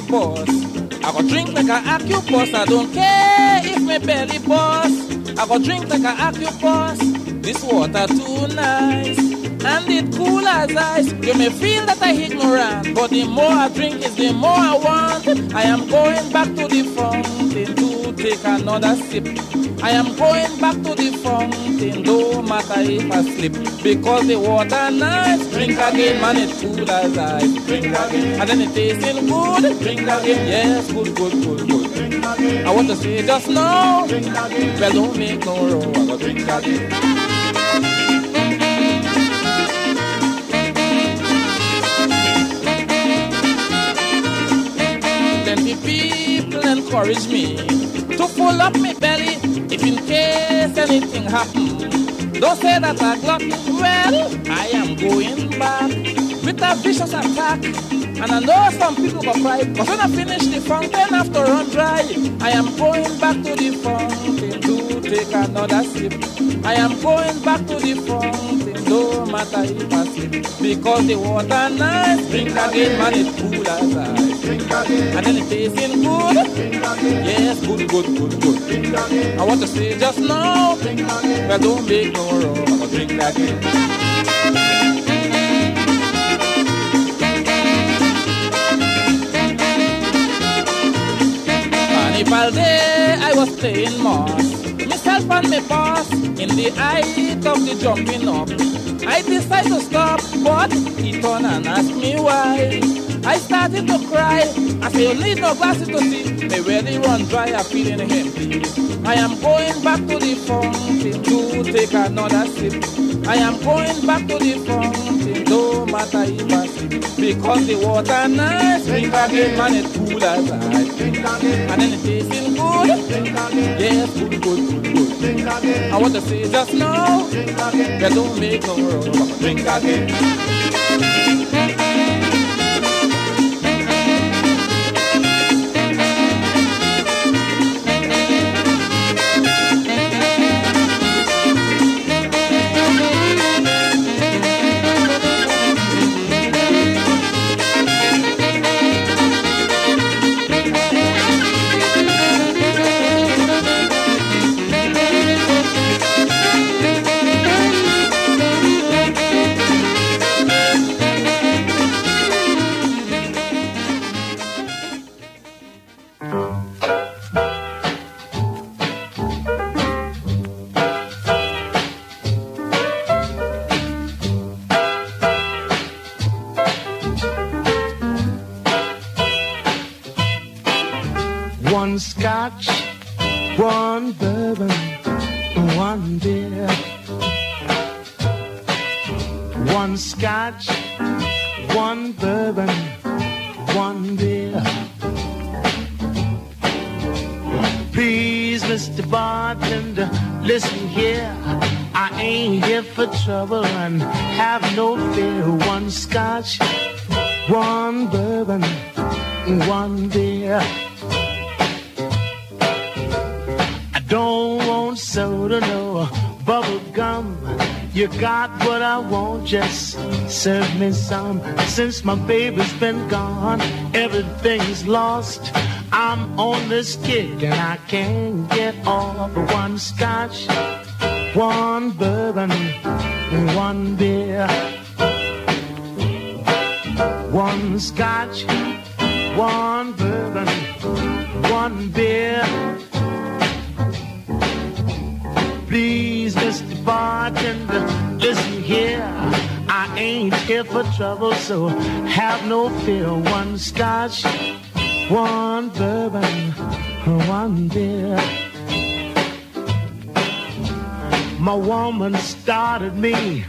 belly 0.00 0.10
bust. 0.10 1.04
I 1.04 1.12
go 1.12 1.28
drink 1.28 1.52
like 1.52 1.68
a 1.68 1.88
octopus. 1.88 2.54
I 2.54 2.64
don't 2.66 2.92
care 2.92 3.60
if 3.64 3.82
my 3.82 3.98
belly 3.98 4.38
bust. 4.38 5.38
I 5.38 5.46
go 5.46 5.58
drink 5.58 5.88
like 5.88 6.02
a 6.02 6.22
octopus. 6.22 6.98
This 7.42 7.62
water 7.64 8.06
too 8.06 8.54
nice. 8.54 9.18
And 9.18 9.90
it 9.90 10.14
cool 10.16 10.46
as 10.46 10.74
ice. 10.76 11.12
You 11.12 11.34
may 11.34 11.50
feel 11.50 11.84
that 11.86 12.00
I 12.00 12.12
ignorant, 12.12 12.94
but 12.94 13.10
the 13.10 13.24
more 13.24 13.50
I 13.50 13.68
drink 13.68 14.04
is 14.04 14.14
the 14.16 14.32
more 14.32 14.50
I 14.50 14.74
want. 14.76 15.54
I 15.54 15.62
am 15.62 15.88
going 15.88 16.32
back 16.32 16.48
to 16.48 16.68
the 16.68 16.82
fountain 16.94 17.74
to 17.76 18.12
take 18.12 18.44
another 18.44 18.94
sip. 18.96 19.47
I 19.88 19.92
am 19.92 20.14
going 20.16 20.60
back 20.60 20.74
to 20.74 20.94
the 20.94 21.18
fountain, 21.24 22.02
no 22.02 22.42
matter 22.42 22.80
if 22.80 23.10
I 23.10 23.22
slip, 23.22 23.54
because 23.82 24.28
the 24.28 24.36
water 24.38 24.90
nice. 24.90 25.50
Drink 25.50 25.78
again, 25.80 26.20
man, 26.20 26.36
it 26.36 26.50
cool 26.60 26.90
as 26.90 27.16
ice. 27.16 27.64
Drink 27.64 27.86
again, 27.86 28.38
and 28.38 28.50
then 28.50 28.60
it 28.60 28.74
tasting 28.74 29.26
good. 29.26 29.78
Drink 29.80 30.02
again, 30.02 30.46
yes, 30.46 30.92
good, 30.92 31.16
good, 31.16 31.32
good, 31.32 31.68
good. 31.70 31.94
Drink 31.94 32.14
again. 32.22 32.66
I 32.66 32.70
want 32.70 32.88
to 32.88 32.96
say 32.96 33.24
just 33.24 33.48
now, 33.48 34.06
drink 34.06 34.26
again. 34.26 34.78
Well, 34.78 34.92
don't 34.92 35.16
make 35.16 35.46
no 35.46 35.56
wrong. 35.56 35.96
I 35.96 36.06
gotta 36.06 36.22
drink 36.22 36.42
again. 36.42 36.90
Then 45.46 45.64
the 45.64 45.74
people 45.80 46.68
encourage 46.68 47.26
me 47.28 47.56
to 48.18 48.26
pull 48.36 48.60
up 48.60 48.76
my 48.76 48.92
belly 48.92 49.37
if 49.70 49.82
in 49.82 49.96
case 50.06 50.76
anything 50.76 51.24
happen. 51.24 51.78
Don't 52.40 52.56
say 52.56 52.78
that 52.78 53.02
I 53.02 53.18
glutton. 53.18 53.50
Well, 53.74 54.50
I 54.50 54.66
am 54.72 54.96
going 54.96 55.50
back 55.58 55.90
with 56.44 56.62
a 56.62 56.74
vicious 56.76 57.12
attack. 57.12 57.64
And 58.20 58.32
I 58.32 58.40
know 58.40 58.78
some 58.78 58.96
people 58.96 59.22
will 59.22 59.32
cry, 59.34 59.62
but 59.62 59.88
when 59.88 60.00
I 60.00 60.08
finish 60.08 60.46
the 60.46 60.60
fountain 60.60 61.14
after 61.14 61.44
run 61.44 61.70
dry, 61.70 62.02
I 62.40 62.50
am 62.50 62.76
going 62.76 63.18
back 63.20 63.36
to 63.36 63.54
the 63.54 63.70
fountain 63.82 64.60
to 64.60 65.00
take 65.00 65.32
another 65.32 65.84
sip. 65.84 66.14
I 66.64 66.74
am 66.74 67.00
going 67.00 67.40
back 67.44 67.60
to 67.68 67.76
the 67.76 67.94
fountain, 68.06 68.84
no 68.84 69.24
matter 69.26 69.62
if 69.62 69.92
I 69.92 70.04
slip. 70.06 70.32
Because 70.60 71.06
the 71.06 71.14
water 71.14 71.68
nice, 71.70 72.28
drink 72.28 72.50
again, 72.50 72.98
man, 72.98 73.12
it's 73.14 73.40
cool 73.40 73.68
as 73.68 73.96
ice. 73.96 74.37
And 74.50 75.26
then 75.26 75.36
it 75.36 75.48
tasting 75.50 76.02
good. 76.02 76.34
Yes, 76.34 77.60
good, 77.66 77.86
good, 77.86 78.06
good, 78.16 78.40
good. 78.40 78.94
I 79.38 79.44
want 79.44 79.60
to 79.60 79.66
say 79.66 79.98
just 79.98 80.18
now, 80.20 80.74
well, 80.76 81.58
don't 81.58 81.86
make 81.86 82.14
no 82.14 82.30
wrong, 82.30 82.80
I'll 82.80 82.88
drink 82.88 83.12
again. 83.12 83.60
Carnival 91.92 92.50
day, 92.52 93.16
I 93.20 93.32
was 93.34 93.54
playing 93.60 94.02
moss. 94.02 94.64
Myself 94.86 95.30
and 95.30 95.50
my 95.50 95.60
boss 95.68 96.10
in 96.10 96.48
the 96.48 96.72
height 96.74 97.44
of 97.44 97.66
the 97.66 97.74
jumping 97.82 98.26
up. 98.26 98.48
I 99.06 99.20
decided 99.20 99.72
to 99.72 99.80
stop, 99.82 100.20
but 100.42 100.72
he 100.72 101.20
turned 101.20 101.44
and 101.44 101.66
asked 101.66 101.94
me 101.94 102.16
why. 102.16 102.87
I 103.58 103.68
started 103.68 103.88
to 103.88 104.08
cry. 104.08 104.40
I 104.82 104.90
say, 104.92 105.12
you 105.12 105.14
need 105.20 105.40
no 105.40 105.52
glasses 105.54 105.88
to 105.88 105.98
see. 105.98 106.32
Me 106.32 106.60
really 106.60 106.98
run 106.98 107.24
dry, 107.24 107.52
I'm 107.52 107.64
feeling 107.64 108.00
empty. 108.00 108.62
I 109.04 109.14
am 109.14 109.40
going 109.40 109.82
back 109.82 109.98
to 109.98 110.16
the 110.18 110.34
fountain 110.46 111.22
to 111.24 111.72
take 111.72 111.92
another 111.92 112.46
sip. 112.46 112.74
I 113.26 113.34
am 113.36 113.58
going 113.60 114.06
back 114.06 114.28
to 114.28 114.38
the 114.38 114.64
fountain, 114.64 115.44
no 115.44 115.84
matter 115.86 116.22
if 116.22 116.52
I 116.52 116.66
slip. 116.68 117.16
Because 117.16 117.66
the 117.66 117.74
water 117.84 118.28
nice, 118.28 118.86
drink 118.86 119.08
again, 119.08 119.58
man, 119.58 119.74
it's 119.74 119.96
cool 119.96 120.22
as 120.22 120.50
ice. 120.52 121.00
And 121.00 121.82
then 121.82 121.92
it 121.92 122.02
tasting 122.02 122.54
good. 122.54 122.88
Yes, 123.80 124.18
good, 124.18 124.40
good, 124.40 124.82
good, 124.84 124.94
good. 124.94 125.92
I 125.92 125.98
want 125.98 126.14
to 126.14 126.20
say 126.20 126.48
just 126.48 126.74
now, 126.74 127.28
yeah, 127.28 128.08
don't 128.08 128.38
make 128.38 128.62
no 128.62 128.76
wrong, 128.76 129.38
drink 129.40 129.60
again. 129.60 130.47
Bubble 216.48 216.80
gum. 216.94 217.36
You 217.92 218.08
got 218.18 218.48
what 218.64 218.80
I 218.80 218.98
want, 218.98 219.46
just 219.46 219.98
serve 220.30 220.70
me 220.80 220.92
some. 220.92 221.42
Since 221.76 222.04
my 222.04 222.14
baby's 222.14 222.72
been 222.80 223.06
gone, 223.08 223.60
everything's 223.92 224.86
lost. 224.86 225.42
I'm 225.92 226.40
on 226.40 226.70
this 226.70 226.96
kick 227.04 227.42
and 227.42 227.52
I 227.52 227.76
can't 227.86 228.48
get 228.50 228.74
off. 228.86 229.30
One 229.52 229.78
scotch, 229.78 230.46
one 231.34 231.90
bourbon, 231.90 232.50
one 233.54 233.96
beer. 233.96 234.48
One 237.30 237.78
scotch, 237.78 238.46
one 239.36 239.92
bourbon, 239.92 240.48
one 241.52 241.88
beer. 241.90 242.42
Please, 245.68 246.07
Mr. 246.48 246.82
Bartender, 246.82 247.86
listen 248.16 248.62
here. 248.62 249.04
I 249.68 249.92
ain't 249.98 250.32
here 250.48 250.64
for 250.64 250.82
trouble, 250.96 251.34
so 251.34 251.68
have 251.68 252.42
no 252.46 252.70
fear. 252.86 253.12
One 253.12 253.58
scotch, 253.58 254.24
one 255.10 255.68
bourbon, 255.68 256.24
one 257.28 257.68
beer. 257.68 258.16
My 261.38 261.54
woman 261.54 262.14
started 262.14 262.96
me 262.96 263.44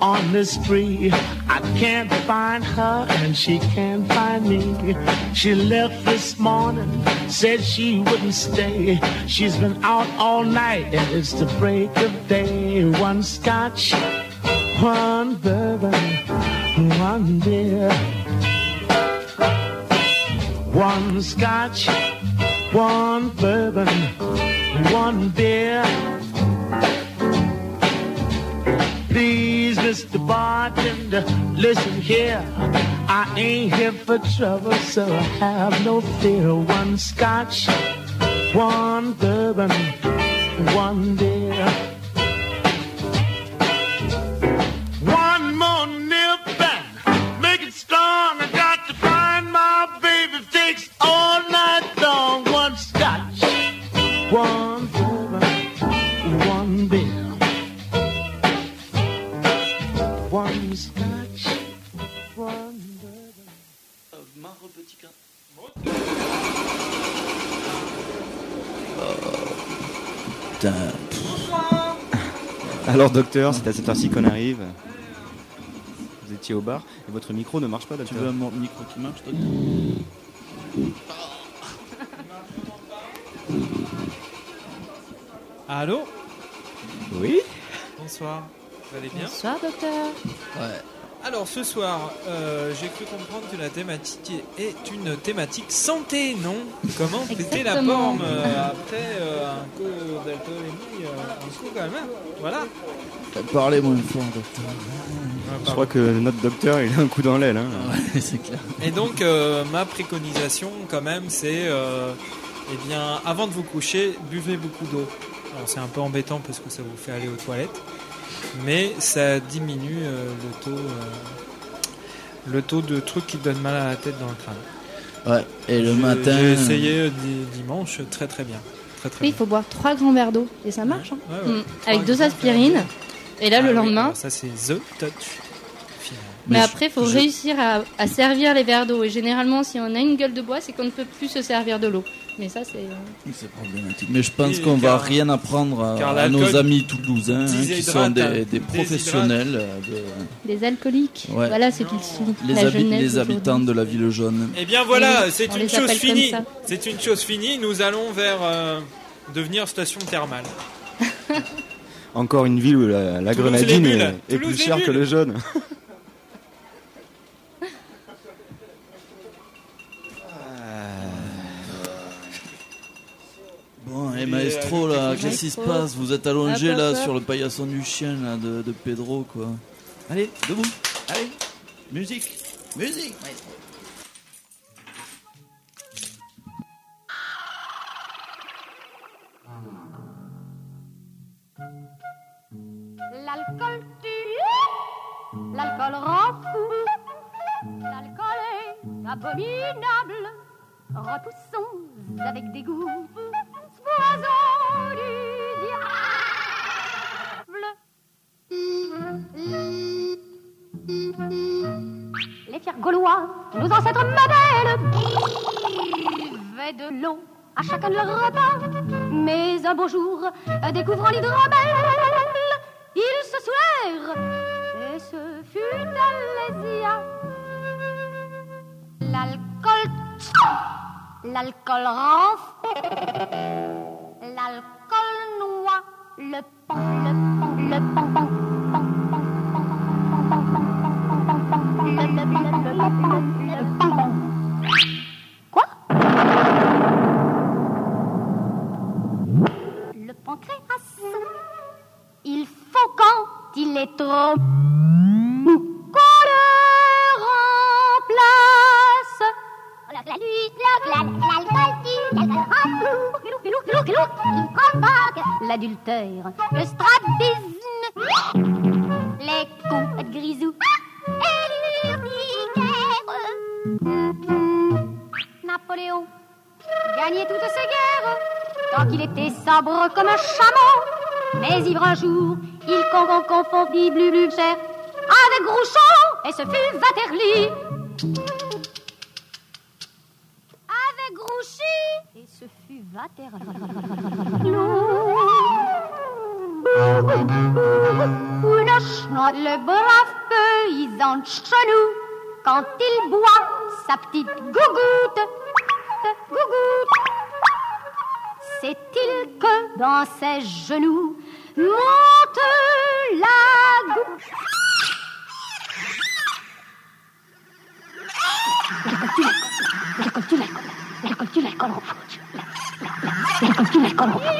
on 0.00 0.32
this 0.32 0.52
spree. 0.54 1.10
I 1.48 1.60
can't 1.78 2.12
find 2.26 2.64
her 2.64 3.06
and 3.08 3.36
she 3.36 3.58
can't 3.58 4.06
find 4.08 4.48
me. 4.48 4.96
She 5.34 5.54
left 5.54 6.04
this 6.04 6.38
morning, 6.38 6.90
said 7.28 7.62
she 7.62 8.00
wouldn't 8.00 8.34
stay. 8.34 9.00
She's 9.26 9.56
been 9.56 9.82
out 9.84 10.08
all 10.18 10.44
night 10.44 10.94
and 10.94 11.16
it's 11.16 11.32
the 11.32 11.46
break 11.58 11.96
of 11.98 12.28
day. 12.28 12.84
One 13.00 13.22
scotch, 13.22 13.92
one 14.80 15.36
bourbon, 15.36 15.94
one 16.98 17.40
beer. 17.40 17.90
One 20.72 21.20
scotch, 21.22 21.88
one 22.72 23.30
bourbon, 23.30 23.88
one 24.92 25.30
beer. 25.30 25.82
Please, 29.08 29.78
Mr. 29.78 30.18
Bartender, 30.26 31.24
listen 31.54 32.00
here. 32.00 32.44
I 33.08 33.32
ain't 33.36 33.74
here 33.74 33.92
for 33.92 34.18
trouble, 34.36 34.74
so 34.74 35.06
I 35.06 35.50
have 35.56 35.84
no 35.84 36.00
fear. 36.20 36.54
One 36.54 36.98
scotch, 36.98 37.66
one 38.54 39.14
bourbon, 39.14 39.70
one 40.74 41.16
beer. 41.16 41.87
Alors 72.86 73.10
docteur, 73.10 73.54
c'est 73.54 73.66
à 73.68 73.72
cette 73.72 73.88
heure-ci 73.88 74.08
qu'on 74.10 74.24
arrive. 74.24 74.58
Vous 76.26 76.32
étiez 76.34 76.54
au 76.54 76.60
bar 76.60 76.82
et 77.08 77.12
votre 77.12 77.32
micro 77.32 77.60
ne 77.60 77.66
marche 77.66 77.86
pas 77.86 77.96
docteur. 77.96 78.16
Tu 78.18 78.22
veux 78.22 78.28
un 78.28 78.32
micro 78.32 78.84
qui 78.92 79.00
marche 79.00 79.22
toi 79.22 79.32
Allô? 85.68 86.00
Oui? 87.12 87.40
Bonsoir, 87.98 88.42
vous 88.90 88.96
allez 88.96 89.10
bien? 89.10 89.24
Bonsoir 89.24 89.58
docteur. 89.60 90.06
Ouais. 90.56 90.97
Alors 91.28 91.46
ce 91.46 91.62
soir, 91.62 92.10
euh, 92.26 92.72
j'ai 92.80 92.88
cru 92.88 93.04
comprendre 93.04 93.44
que 93.52 93.60
la 93.60 93.68
thématique 93.68 94.32
est 94.58 94.90
une 94.90 95.14
thématique 95.18 95.70
santé, 95.70 96.34
non? 96.42 96.56
Comment 96.96 97.26
péter 97.26 97.62
la 97.62 97.82
forme 97.82 98.22
euh, 98.24 98.70
après 98.70 99.18
euh, 99.20 99.50
un 99.52 99.76
coup 99.76 99.84
d'alcoolémie, 100.24 101.04
euh, 101.04 101.30
un 101.30 101.58
coup 101.58 101.68
quand 101.74 101.82
même. 101.82 102.08
Voilà. 102.40 102.60
Parlez 103.52 103.82
moins 103.82 103.96
fort, 103.98 104.22
docteur. 104.34 104.64
Je 105.66 105.70
crois 105.70 105.84
que 105.84 105.98
notre 105.98 106.40
docteur, 106.40 106.80
il 106.80 106.94
a 106.94 107.02
un 107.02 107.06
coup 107.08 107.20
dans 107.20 107.36
l'aile. 107.36 107.58
Hein. 107.58 107.66
Ouais, 108.14 108.20
c'est 108.22 108.42
clair. 108.42 108.60
Et 108.82 108.90
donc 108.90 109.20
euh, 109.20 109.64
ma 109.70 109.84
préconisation 109.84 110.70
quand 110.90 111.02
même, 111.02 111.24
c'est 111.28 111.66
euh, 111.66 112.10
eh 112.72 112.88
bien 112.88 113.20
avant 113.26 113.46
de 113.46 113.52
vous 113.52 113.64
coucher, 113.64 114.14
buvez 114.30 114.56
beaucoup 114.56 114.86
d'eau. 114.86 115.06
Alors 115.56 115.68
c'est 115.68 115.80
un 115.80 115.88
peu 115.88 116.00
embêtant 116.00 116.40
parce 116.46 116.58
que 116.58 116.70
ça 116.70 116.80
vous 116.80 116.96
fait 116.96 117.12
aller 117.12 117.28
aux 117.28 117.44
toilettes, 117.44 117.82
mais 118.64 118.92
ça 118.98 119.40
diminue 119.40 119.98
euh, 120.02 120.26
le 120.26 120.64
taux. 120.64 120.78
euh, 120.78 122.50
le 122.50 122.62
taux 122.62 122.80
de 122.80 122.98
trucs 123.00 123.26
qui 123.26 123.36
donnent 123.36 123.60
mal 123.60 123.74
à 123.76 123.88
la 123.90 123.96
tête 123.96 124.18
dans 124.18 124.26
le 124.28 124.34
crâne. 124.42 124.56
Ouais, 125.36 125.44
et 125.68 125.80
le 125.82 125.92
matin. 125.92 126.34
J'ai 126.38 126.52
essayé 126.52 127.00
euh, 127.00 127.10
di- 127.10 127.44
dimanche, 127.58 128.00
très 128.10 128.26
très 128.26 128.44
bien. 128.44 128.56
Très, 129.00 129.10
très 129.10 129.20
Oui, 129.22 129.28
il 129.28 129.34
faut 129.34 129.44
boire 129.44 129.64
trois 129.68 129.94
grands 129.94 130.12
verres 130.14 130.32
d'eau 130.32 130.46
et 130.64 130.70
ça 130.70 130.84
marche. 130.86 131.12
hein. 131.12 131.18
Ouais, 131.30 131.52
ouais. 131.52 131.58
Mm. 131.58 131.64
Avec 131.86 132.04
deux 132.04 132.22
aspirines. 132.22 132.82
Et 133.40 133.50
là, 133.50 133.58
Ah 133.58 133.62
le 133.62 133.68
oui, 133.68 133.74
lendemain. 133.74 134.12
ça 134.14 134.30
c'est 134.30 134.48
The 134.48 134.80
Touch. 134.98 135.10
Mais, 136.46 136.56
Mais 136.56 136.60
après, 136.64 136.86
il 136.86 136.90
faut 136.92 137.04
je- 137.04 137.18
réussir 137.18 137.56
à, 137.60 137.82
à 137.98 138.06
servir 138.06 138.54
les 138.54 138.62
verres 138.62 138.86
d'eau. 138.86 139.04
Et 139.04 139.10
généralement, 139.10 139.62
si 139.62 139.78
on 139.78 139.94
a 139.94 139.98
une 139.98 140.16
gueule 140.16 140.32
de 140.32 140.40
bois, 140.40 140.62
c'est 140.62 140.72
qu'on 140.72 140.84
ne 140.84 140.90
peut 140.90 141.04
plus 141.18 141.28
se 141.28 141.42
servir 141.42 141.78
de 141.78 141.88
l'eau. 141.88 142.02
Mais 142.38 142.48
ça, 142.48 142.60
c'est. 142.64 142.78
euh, 142.78 143.30
C'est 143.34 143.50
problématique. 143.50 144.08
Mais 144.12 144.22
je 144.22 144.30
pense 144.30 144.60
qu'on 144.60 144.76
va 144.76 144.96
rien 144.98 145.28
apprendre 145.28 145.82
à, 145.82 146.28
nos 146.28 146.54
amis 146.56 146.84
toulousains 146.84 147.46
hein, 147.46 147.66
qui 147.66 147.82
sont 147.82 148.10
des, 148.10 148.22
hein, 148.22 148.32
des 148.50 148.60
professionnels, 148.60 149.56
euh, 149.56 149.78
de- 149.80 150.52
Des 150.54 150.64
alcooliques. 150.64 151.26
Ouais. 151.30 151.48
Voilà 151.48 151.70
ce 151.72 151.78
qu'ils 151.82 151.98
sont. 152.00 152.34
les, 152.46 152.54
la 152.54 152.62
habi- 152.70 152.72
jeunesse 152.78 153.00
les 153.00 153.18
habitants 153.18 153.58
de 153.58 153.72
la 153.72 153.82
ville 153.84 154.08
jaune. 154.10 154.50
Eh 154.56 154.64
bien 154.64 154.84
voilà, 154.84 155.24
Oui, 155.26 155.32
c'est 155.32 155.46
une 155.56 155.68
chose 155.68 155.90
finie. 155.92 156.32
C'est 156.64 156.86
une 156.86 157.00
chose 157.00 157.22
finie. 157.22 157.58
Nous 157.58 157.82
allons 157.82 158.12
vers 158.12 158.38
euh, 158.42 158.80
devenir 159.34 159.66
station 159.68 160.00
thermale. 160.08 160.44
Encore 162.14 162.46
une 162.46 162.58
ville 162.60 162.76
où 162.76 162.86
la, 162.88 163.34
grenadine 163.34 163.84
est, 163.86 164.14
est 164.34 164.38
plus 164.38 164.56
chère 164.56 164.82
que 164.82 164.90
le 164.90 165.04
jaune. 165.04 165.34
Bon, 173.88 174.14
et 174.14 174.22
Et, 174.22 174.26
maestro 174.26 174.86
euh, 174.86 175.12
là, 175.12 175.16
qu'est-ce 175.16 175.40
qui 175.40 175.50
se 175.50 175.60
passe 175.60 175.94
Vous 175.94 176.12
êtes 176.12 176.26
allongé 176.26 176.74
là 176.74 176.94
sur 176.94 177.14
le 177.14 177.20
paillasson 177.20 177.66
du 177.66 177.82
chien 177.82 178.16
là, 178.22 178.36
de, 178.36 178.62
de 178.62 178.72
Pedro 178.72 179.22
quoi. 179.32 179.48
Allez, 180.10 180.30
debout, 180.48 180.62
allez, 181.08 181.30
musique, 181.92 182.28
musique, 182.76 183.14
maestro. 183.22 183.50
L'alcool 193.12 193.80
tue, 194.02 195.38
l'alcool 195.54 195.94
rend 195.94 196.40
fou, 196.42 196.68
l'alcool 197.82 198.40
est 198.54 199.08
abominable. 199.08 200.14
Repoussons 200.94 201.78
avec 202.18 202.50
dégoût 202.52 202.88
de 216.78 217.02
l'eau 217.02 217.18
à 217.56 217.62
chacun 217.62 217.90
de 217.90 217.94
leur 217.94 218.06
repas. 218.06 218.54
Mais 219.10 219.66
un 219.66 219.74
beau 219.74 219.88
jour, 219.88 220.20
découvrant 220.72 221.10
l'hydromel, 221.10 221.70
ils 222.94 223.22
se 223.32 223.38
soulèrent 223.46 224.16
et 224.94 224.98
ce 224.98 225.22
fut 225.50 225.58
Alésia. 226.08 227.02
L'alcool, 229.00 229.84
l'alcool 231.24 231.84
rend 231.86 232.36
fou. 232.36 232.68
l'alcool 234.36 235.18
noie 235.40 235.80
le 236.18 236.40
pan, 236.66 236.80
le 237.04 237.12
pan, 237.40 237.50
le 237.72 237.78
pan, 237.94 238.17
Avec 287.00 287.20
Grouchy 291.14 291.78
et 292.16 292.26
ce 292.26 292.44
fut 292.66 292.82
Waterloo. 292.92 293.38
Une 298.42 298.80
chenotte, 298.80 299.36
le 299.36 299.54
brave 299.64 300.12
paysan 300.28 301.24
chenou, 301.24 301.84
quand 302.44 302.64
il 302.80 303.10
boit 303.10 303.42
sa 303.86 303.96
petite 303.96 304.26
gougoute, 304.26 305.22
gougoute, 306.28 306.96
c'est-il 308.60 309.38
que 309.38 309.54
dans 309.78 310.04
ses 310.18 310.40
genoux 310.40 311.16
monte 311.56 312.40
la 313.14 313.94
goutte? 313.94 314.47
La 318.68 320.10
cochila, 320.10 320.46
la 321.02 321.14
cochila 321.16 321.50
con 321.56 321.70
hộp 321.70 321.82
phượng. 321.86 321.96
La 323.40 323.54
cochila 323.56 323.88
con 323.96 324.10
hộp 324.10 324.22
phượng. 324.22 324.34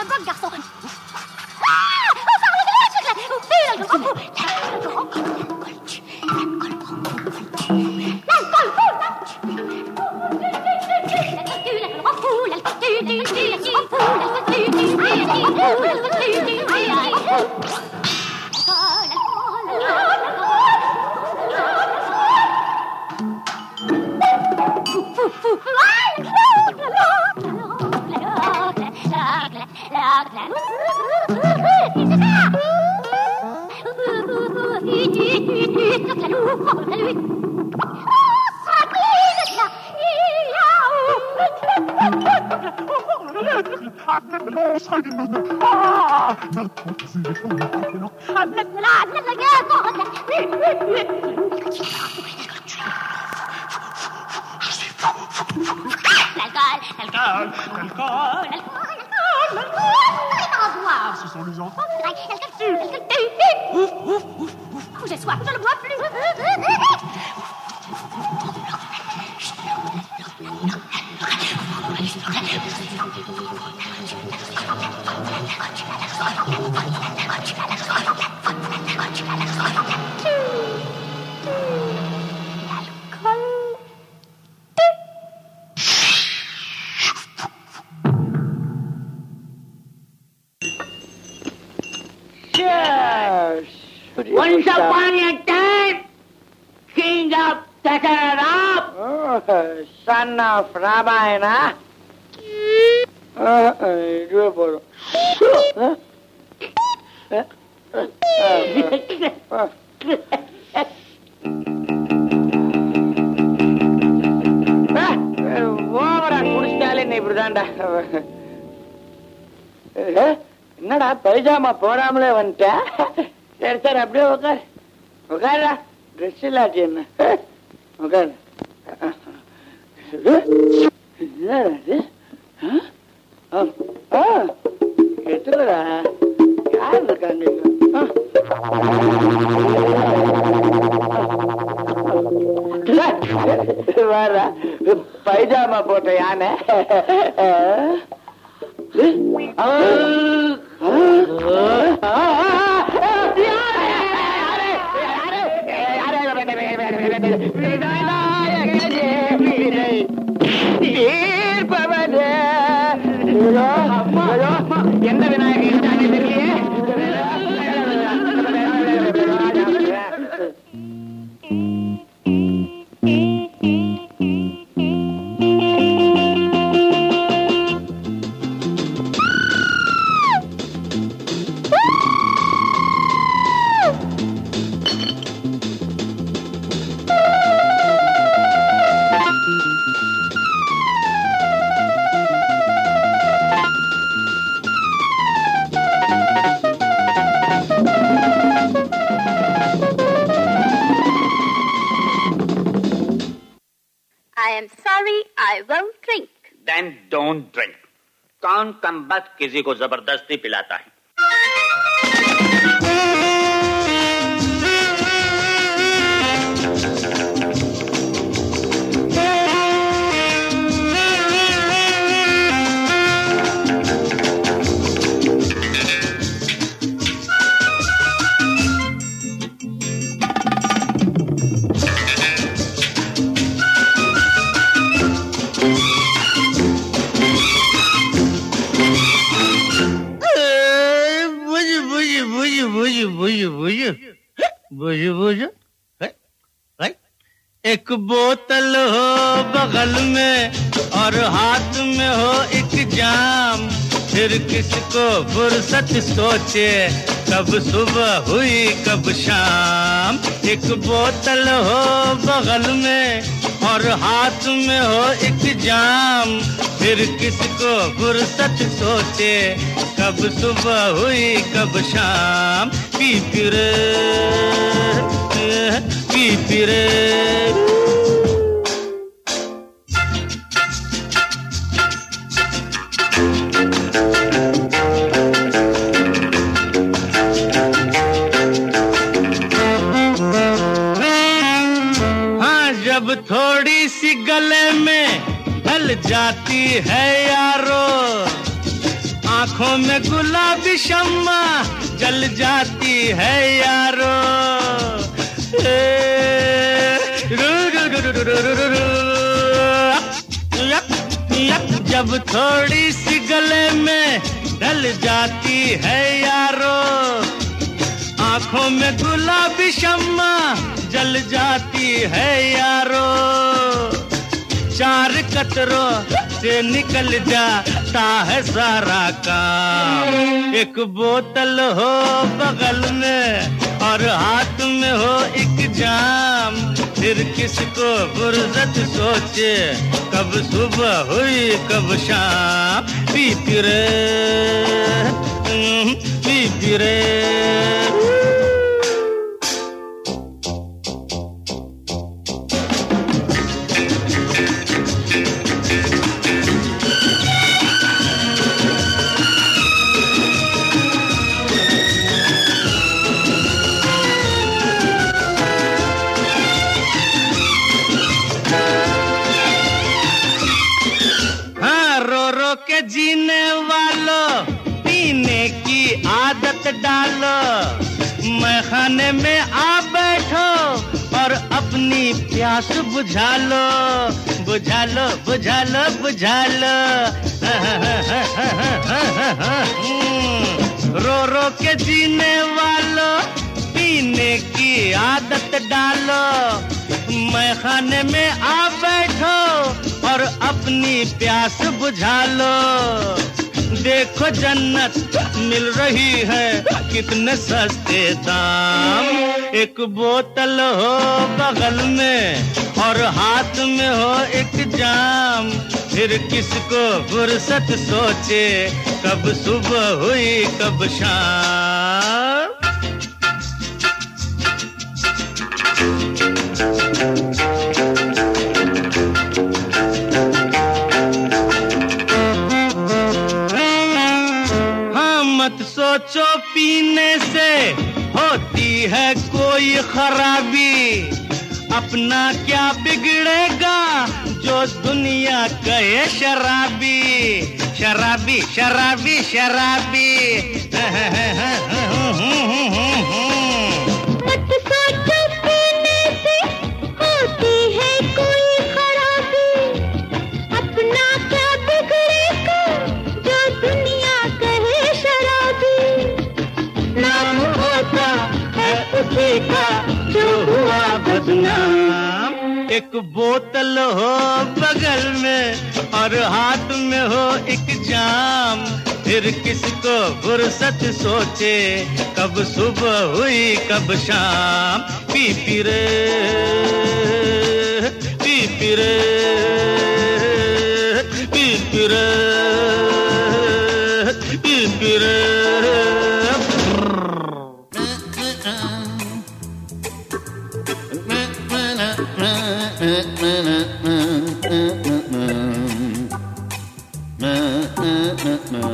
Un 0.00 0.04
bon 0.04 0.24
garçon. 0.24 0.50
Ah! 1.66 2.10
Enfin, 3.18 3.62
la 3.78 3.84
cochila. 3.86 4.47
L'alcool, 46.58 46.98
l'alcool, 48.68 49.24
l'alcool, 57.08 57.52
l'alcool. 57.74 58.87
Ah, 61.10 61.14
ce 61.22 61.28
sont 61.28 61.42
les 61.42 61.58
enfants 61.58 61.80
qui 61.90 62.02
draguent. 62.02 62.16
Elles 62.30 62.38
te 62.38 62.44
tuent, 62.58 62.76
elles 62.82 62.90
te 62.90 62.96
tuent. 62.98 63.78
Ouf, 63.78 63.90
ouf, 64.04 64.24
ouf, 64.38 64.52
ouf. 64.74 64.84
Ah, 64.94 64.98
oh, 65.00 65.06
j'ai 65.08 65.16
soif, 65.16 65.38
je 65.42 65.52
ne 65.54 65.58
bois 65.58 65.70
plus. 65.80 65.94
Tu 77.44 77.54
vas 77.54 77.66
la 77.68 78.27
one 100.30 100.40
of 100.40 100.74
Ramayana. 100.76 101.54
இதுவே 104.20 104.46
போதும். 104.50 104.84
குடிச்சாலே 116.48 117.02
என்ன 117.04 117.16
என்னடா 120.78 121.08
பைஜாமா 121.24 121.70
போடாமலே 121.82 122.28
வந்துட்டேன் 122.38 122.82
சரி 123.60 123.78
sir 123.84 124.02
அப்படியே 124.02 124.26
உட்காரு 124.34 124.60
உட்காரா 125.30 125.72
dress 126.16 126.44
இல்லாட்டி 126.48 126.80
என்ன? 126.86 127.00
உட்காரு 127.98 128.32
பைஜாமா 145.26 145.80
போட்ட 145.80 146.14
யானை 146.14 146.50
ஆ 149.58 149.60
தீர்ப்பவரே 160.88 162.30
என்ன 165.10 165.22
விநாயகர்? 165.28 165.84
தெரியலையே 165.84 166.47
कौन 208.58 208.70
कम 208.82 208.96
किसी 209.38 209.60
को 209.62 209.74
ज़बरदस्ती 209.74 210.36
पिलाता 210.36 210.76
है? 210.76 210.86
बुझ 245.06 245.38
बुझ? 245.40 245.48
एक 247.64 247.92
बोतल 248.10 248.76
हो 248.90 249.06
बगल 249.54 249.94
में 250.04 250.52
और 251.00 251.14
हाथ 251.34 251.78
में 251.78 252.08
हो 252.08 252.32
एक 252.58 252.88
जाम 252.94 253.66
फिर 254.18 254.38
किसको 254.38 255.24
फुर्सत 255.24 255.88
सोचे? 255.92 256.88
कब 257.30 257.46
सुबह 257.46 258.16
हुई, 258.16 258.66
कब 258.88 259.12
शाम? 259.12 260.18
एक 260.48 260.60
बोतल 260.60 261.48
हो 261.48 262.14
बगल 262.14 262.72
में 262.72 263.20
और 263.68 263.88
हाथ 263.88 264.46
में 264.46 264.80
हो 264.80 265.12
एक 265.12 265.60
जाम। 265.60 266.40
फिर 266.78 267.16
किसको 267.20 267.90
फुर्सत 267.90 268.56
सोचे? 268.62 269.54
कब 270.00 270.16
सुबह 270.40 270.86
हुई, 270.86 271.36
कब 271.36 271.82
शाम? 271.82 272.68
पी 272.68 273.20
फिरे 273.20 273.74
पी 275.90 276.36
फिरे 276.36 276.88
की 294.08 294.14
गले 294.24 294.70
में 294.72 295.62
ढल 295.64 295.94
जाती 296.02 296.60
है 296.84 297.06
यारो 297.28 297.80
आँखों 299.30 299.76
में 299.78 300.00
गुलाबी 300.02 300.76
शम्मा 300.78 301.40
जल 302.00 302.28
जाती 302.36 302.94
है 303.18 303.34
यारो 303.58 304.16
जब 311.90 312.16
थोड़ी 312.32 312.92
सी 312.92 313.18
गले 313.28 313.70
में 313.82 314.18
ढल 314.60 314.82
जाती 315.04 315.60
है 315.84 316.00
यारो 316.20 316.74
आँखों 318.24 318.68
में 318.70 318.96
गुलाबी 318.98 319.70
शम्मा 319.72 320.32
जल 320.92 321.20
जाती 321.30 321.88
है 322.12 322.28
यारो 322.52 323.97
चार 324.78 325.12
कतरों 325.34 325.90
से 326.32 326.60
निकल 326.62 327.08
जाता 327.28 328.02
है 328.28 328.42
सारा 328.42 329.10
काम। 329.26 330.54
एक 330.54 330.78
बोतल 330.98 331.60
हो 331.78 331.90
बगल 332.40 332.78
में 332.92 333.58
और 333.88 334.06
हाथ 334.08 334.60
में 334.62 334.92
हो 334.92 335.14
एक 335.42 335.70
जाम। 335.78 336.54
फिर 336.98 337.22
किसको 337.36 337.90
फुर्सत 338.14 338.78
सोचे 338.94 339.54
कब 340.14 340.32
सुबह 340.50 340.96
हुई 341.10 341.50
कब 341.70 341.96
शाम। 342.06 342.96
पी 343.12 343.28
पिरे 343.44 343.82
हम्म, 345.48 345.94
पी 346.24 346.38
पिरे 346.60 346.96
खाने 378.88 379.10
में 379.12 379.40
आ 379.40 379.80
बैठो 379.92 380.48
और 381.18 381.32
अपनी 381.52 382.12
प्यास 382.32 382.68
बुझा 382.92 383.36
लो 383.36 383.64
बुझा 384.44 384.84
लो 384.84 385.04
बुझा 385.26 385.62
लो 385.64 385.82
बुझा 386.02 386.36
लो। 386.52 386.76
हम्म, 389.84 390.96
रो 391.04 391.18
रो 391.32 391.48
के 391.60 391.74
जीने 391.84 392.32
वालों 392.56 393.12
पीने 393.76 394.32
की 394.56 394.92
आदत 395.04 395.60
डालो। 395.68 396.24
मैं 397.32 397.54
खाने 397.60 398.02
में 398.02 398.30
आ 398.30 398.68
बैठो 398.84 399.36
और 400.08 400.20
अपनी 400.48 401.04
प्यास 401.18 401.60
बुझा 401.80 402.24
लो। 402.38 403.37
देखो 403.68 404.28
जन्नत 404.30 404.94
मिल 405.38 405.64
रही 405.72 406.12
है, 406.28 406.64
कितने 406.92 407.36
सस्ते 407.36 408.02
दाम। 408.26 409.06
एक 409.54 409.80
बोतल 409.90 410.60
हो 410.76 410.92
बगल 411.36 411.76
में 411.86 412.52
और 412.78 413.02
हाथ 413.16 413.58
में 413.58 413.88
हो 413.90 414.12
एक 414.40 414.56
जाम। 414.76 415.50
फिर 415.90 416.16
किसको 416.30 416.82
फुर्सत 417.10 417.74
सोचे, 417.80 418.44
कब 419.04 419.32
सुबह 419.34 419.88
हुई, 420.02 420.44
कब 420.60 420.86
शाम। 420.88 422.47
पीने 436.98 437.18
से 437.18 437.70
होती 438.18 438.82
है 438.82 439.14
कोई 439.14 439.74
खराबी। 439.74 441.00
अपना 441.72 442.32
क्या 442.32 442.72
बिगड़ेगा 442.72 444.06
जो 444.44 444.66
दुनिया 444.66 445.48
कहे 445.48 446.06
शराबी? 446.06 447.42
शराबी 447.78 448.40
शराबी 448.40 449.22
शराबी। 449.22 450.08
मत 452.67 452.67
बदनाम। 471.08 472.34
एक 472.70 472.96
बोतल 473.14 473.78
हो 473.92 474.12
बगल 474.58 475.06
में 475.18 475.72
और 475.92 476.14
हाथ 476.26 476.74
में 476.80 477.00
हो 477.12 477.24
एक 477.48 477.68
जाम। 477.82 478.64
फिर 479.04 479.30
किसको 479.44 479.96
फुर्सत 480.22 480.80
सोचे, 480.94 481.56
कब 482.18 482.42
सुबह 482.44 482.98
हुई, 483.12 483.56
कब 483.70 483.94
शाम। 483.96 484.80
पी 485.12 485.32
पी 485.34 485.62
रे, 485.62 485.84
पी 488.14 488.36
पी 488.58 488.74
रे। 488.74 489.87
Mm-hmm. 508.28 508.68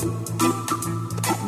Thank 0.00 0.19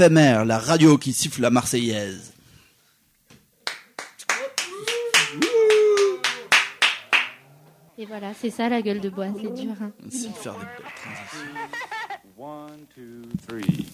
FMR, 0.00 0.46
la 0.46 0.58
radio 0.58 0.96
qui 0.96 1.12
siffle 1.12 1.42
la 1.42 1.50
Marseillaise. 1.50 2.32
Et 7.98 8.06
voilà, 8.06 8.32
c'est 8.40 8.48
ça 8.50 8.68
la 8.70 8.80
gueule 8.80 9.00
de 9.00 9.10
bois, 9.10 9.26
c'est 9.36 9.52
dur. 9.54 9.74
hein. 9.80 9.92
C'est 10.08 10.28
de 10.28 10.32
faire 10.34 10.54
des 10.54 10.64
belles 10.64 10.92
transitions. 10.96 11.50
One, 12.38 12.86
two, 12.94 13.28
three. 13.46 13.86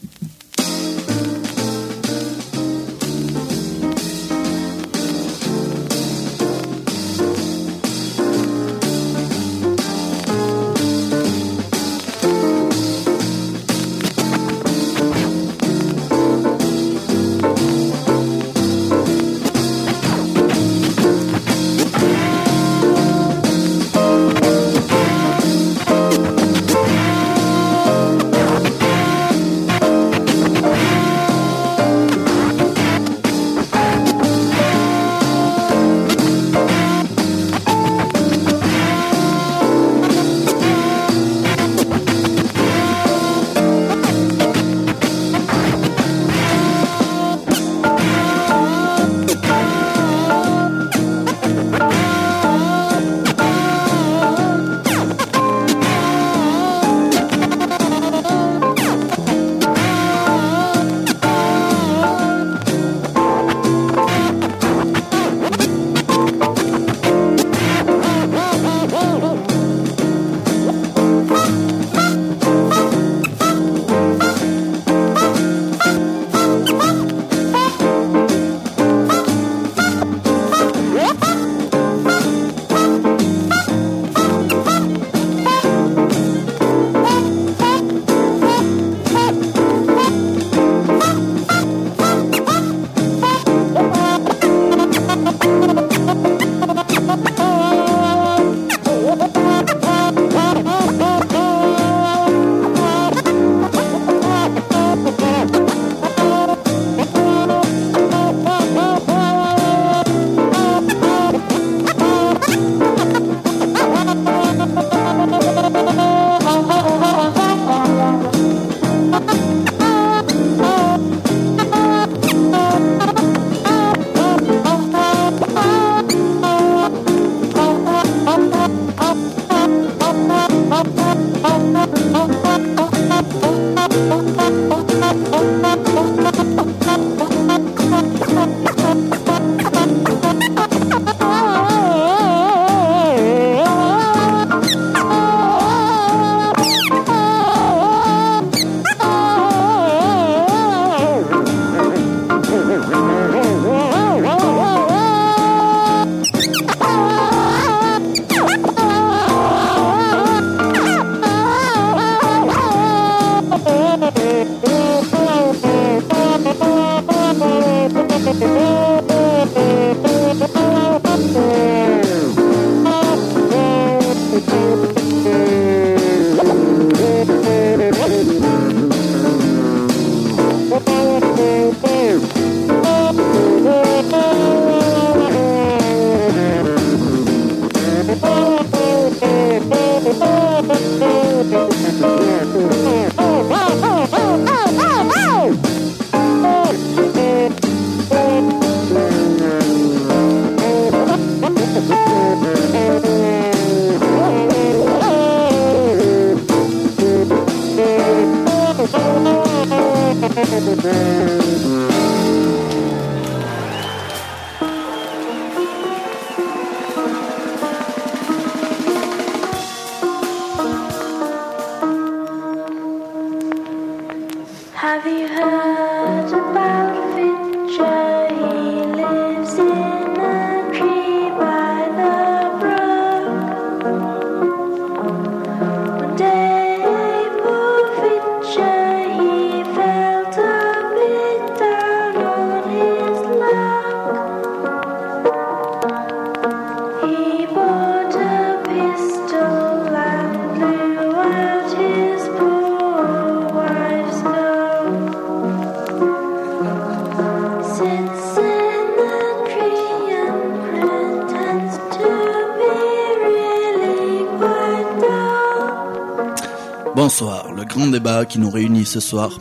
Qui 268.27 268.39
nous 268.39 268.51
réunit 268.51 268.85
ce 268.85 269.01
soir 269.01 269.39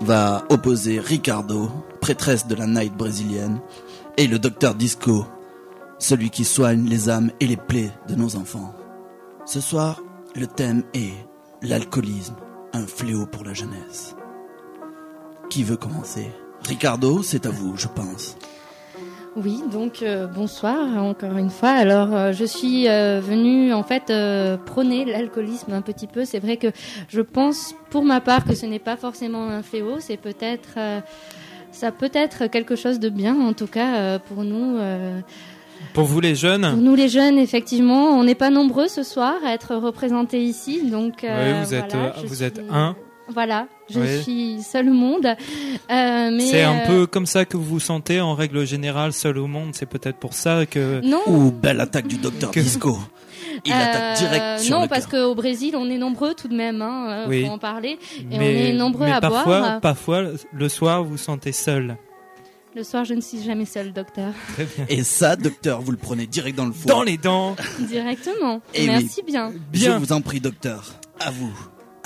va 0.00 0.44
opposer 0.50 1.00
Ricardo, 1.00 1.70
prêtresse 2.00 2.46
de 2.46 2.54
la 2.54 2.66
night 2.66 2.94
brésilienne, 2.94 3.60
et 4.16 4.26
le 4.26 4.38
docteur 4.38 4.74
Disco, 4.74 5.26
celui 5.98 6.30
qui 6.30 6.44
soigne 6.44 6.86
les 6.88 7.08
âmes 7.08 7.30
et 7.40 7.46
les 7.46 7.56
plaies 7.56 7.92
de 8.08 8.14
nos 8.14 8.36
enfants. 8.36 8.74
Ce 9.46 9.60
soir, 9.60 10.00
le 10.34 10.46
thème 10.46 10.82
est 10.94 11.14
l'alcoolisme, 11.62 12.36
un 12.72 12.86
fléau 12.86 13.26
pour 13.26 13.44
la 13.44 13.54
jeunesse. 13.54 14.14
Qui 15.50 15.62
veut 15.62 15.76
commencer? 15.76 16.30
Ricardo, 16.62 17.22
c'est 17.22 17.46
à 17.46 17.50
vous, 17.50 17.76
je 17.76 17.88
pense. 17.88 18.36
Oui, 19.36 19.60
donc 19.72 20.02
euh, 20.02 20.26
bonsoir 20.28 20.76
encore 21.02 21.36
une 21.36 21.50
fois. 21.50 21.70
Alors 21.70 22.14
euh, 22.14 22.32
je 22.32 22.44
suis 22.44 22.88
euh, 22.88 23.20
venue 23.20 23.72
en 23.72 23.82
fait 23.82 24.10
euh, 24.10 24.56
prôner 24.56 25.04
l'alcoolisme 25.04 25.72
un 25.72 25.80
petit 25.82 26.06
peu. 26.06 26.24
C'est 26.24 26.38
vrai 26.38 26.56
que 26.56 26.68
je 27.08 27.20
pense 27.20 27.74
pour 27.90 28.04
ma 28.04 28.20
part 28.20 28.44
que 28.44 28.54
ce 28.54 28.64
n'est 28.66 28.78
pas 28.78 28.96
forcément 28.96 29.48
un 29.48 29.62
fléau, 29.62 29.96
c'est 29.98 30.16
peut-être 30.18 30.68
euh, 30.76 31.00
ça 31.72 31.90
peut 31.90 32.10
être 32.14 32.46
quelque 32.46 32.76
chose 32.76 33.00
de 33.00 33.08
bien 33.08 33.34
en 33.40 33.54
tout 33.54 33.66
cas 33.66 33.96
euh, 33.96 34.18
pour 34.20 34.44
nous. 34.44 34.76
euh, 34.76 35.18
Pour 35.94 36.04
vous 36.04 36.20
les 36.20 36.30
pour 36.34 36.38
jeunes, 36.38 36.80
nous 36.80 36.94
les 36.94 37.08
jeunes, 37.08 37.36
effectivement, 37.38 38.10
on 38.10 38.22
n'est 38.22 38.36
pas 38.36 38.50
nombreux 38.50 38.86
ce 38.86 39.02
soir 39.02 39.34
à 39.44 39.52
être 39.52 39.74
représentés 39.74 40.42
ici, 40.44 40.88
donc 40.88 41.14
oui, 41.24 41.52
vous 41.64 41.74
êtes, 41.74 41.92
voilà, 41.92 42.14
vous 42.24 42.34
suis- 42.36 42.44
êtes 42.44 42.60
un. 42.70 42.94
Voilà, 43.28 43.68
je 43.88 44.00
Oui. 44.00 44.22
suis 44.22 44.62
seule 44.62 44.90
au 44.90 44.92
monde. 44.92 45.24
Euh, 45.26 45.34
mais 46.30 46.40
C'est 46.40 46.62
un 46.62 46.80
euh, 46.80 46.86
peu 46.86 47.06
comme 47.06 47.24
ça 47.26 47.44
que 47.46 47.56
vous 47.56 47.64
vous 47.64 47.80
sentez 47.80 48.20
en 48.20 48.34
règle 48.34 48.66
générale 48.66 49.12
seul 49.14 49.38
au 49.38 49.46
monde. 49.46 49.70
C'est 49.72 49.86
peut-être 49.86 50.18
pour 50.18 50.34
ça 50.34 50.66
que. 50.66 51.00
Non. 51.02 51.22
Ouh, 51.26 51.50
belle 51.50 51.80
attaque 51.80 52.06
du 52.06 52.16
docteur 52.18 52.50
Que- 52.50 52.60
Disco. 52.60 52.98
Il 53.64 53.72
attaque 53.72 54.18
direct 54.18 54.42
Euh, 54.42 54.58
sur 54.58 54.76
non, 54.76 54.82
le 54.82 54.88
parce 54.88 55.06
qu'au 55.06 55.34
Brésil, 55.34 55.74
on 55.76 55.88
est 55.88 55.96
nombreux 55.96 56.34
tout 56.34 56.48
de 56.48 56.54
même, 56.56 56.82
hein, 56.82 57.24
Oui. 57.28 57.44
faut 57.46 57.52
en 57.52 57.58
parler. 57.58 57.98
Et 58.30 58.36
mais, 58.38 58.38
on 58.38 58.66
est 58.66 58.72
nombreux 58.74 59.06
mais 59.06 59.12
à 59.12 59.20
parfois, 59.20 59.60
boire. 59.60 59.80
parfois, 59.80 60.22
le 60.52 60.68
soir, 60.68 61.02
vous 61.04 61.10
vous 61.12 61.16
sentez 61.16 61.52
seul. 61.52 61.96
Le 62.74 62.82
soir, 62.82 63.04
je 63.04 63.14
ne 63.14 63.20
suis 63.20 63.40
jamais 63.42 63.64
seule, 63.66 63.92
docteur. 63.92 64.32
Très 64.54 64.64
bien. 64.64 64.84
Et 64.88 65.04
ça, 65.04 65.36
docteur, 65.36 65.80
vous 65.80 65.92
le 65.92 65.96
prenez 65.96 66.26
direct 66.26 66.56
dans 66.58 66.66
le 66.66 66.72
four. 66.72 66.90
Dans 66.90 67.02
les 67.04 67.16
dents. 67.16 67.54
Directement. 67.78 68.60
Eh 68.74 68.86
Merci 68.86 69.20
oui. 69.24 69.32
bien. 69.32 69.52
Bien. 69.70 69.94
Je 69.94 69.98
vous 70.04 70.12
en 70.12 70.20
prie, 70.20 70.40
docteur. 70.40 70.92
À 71.20 71.30
vous. 71.30 71.52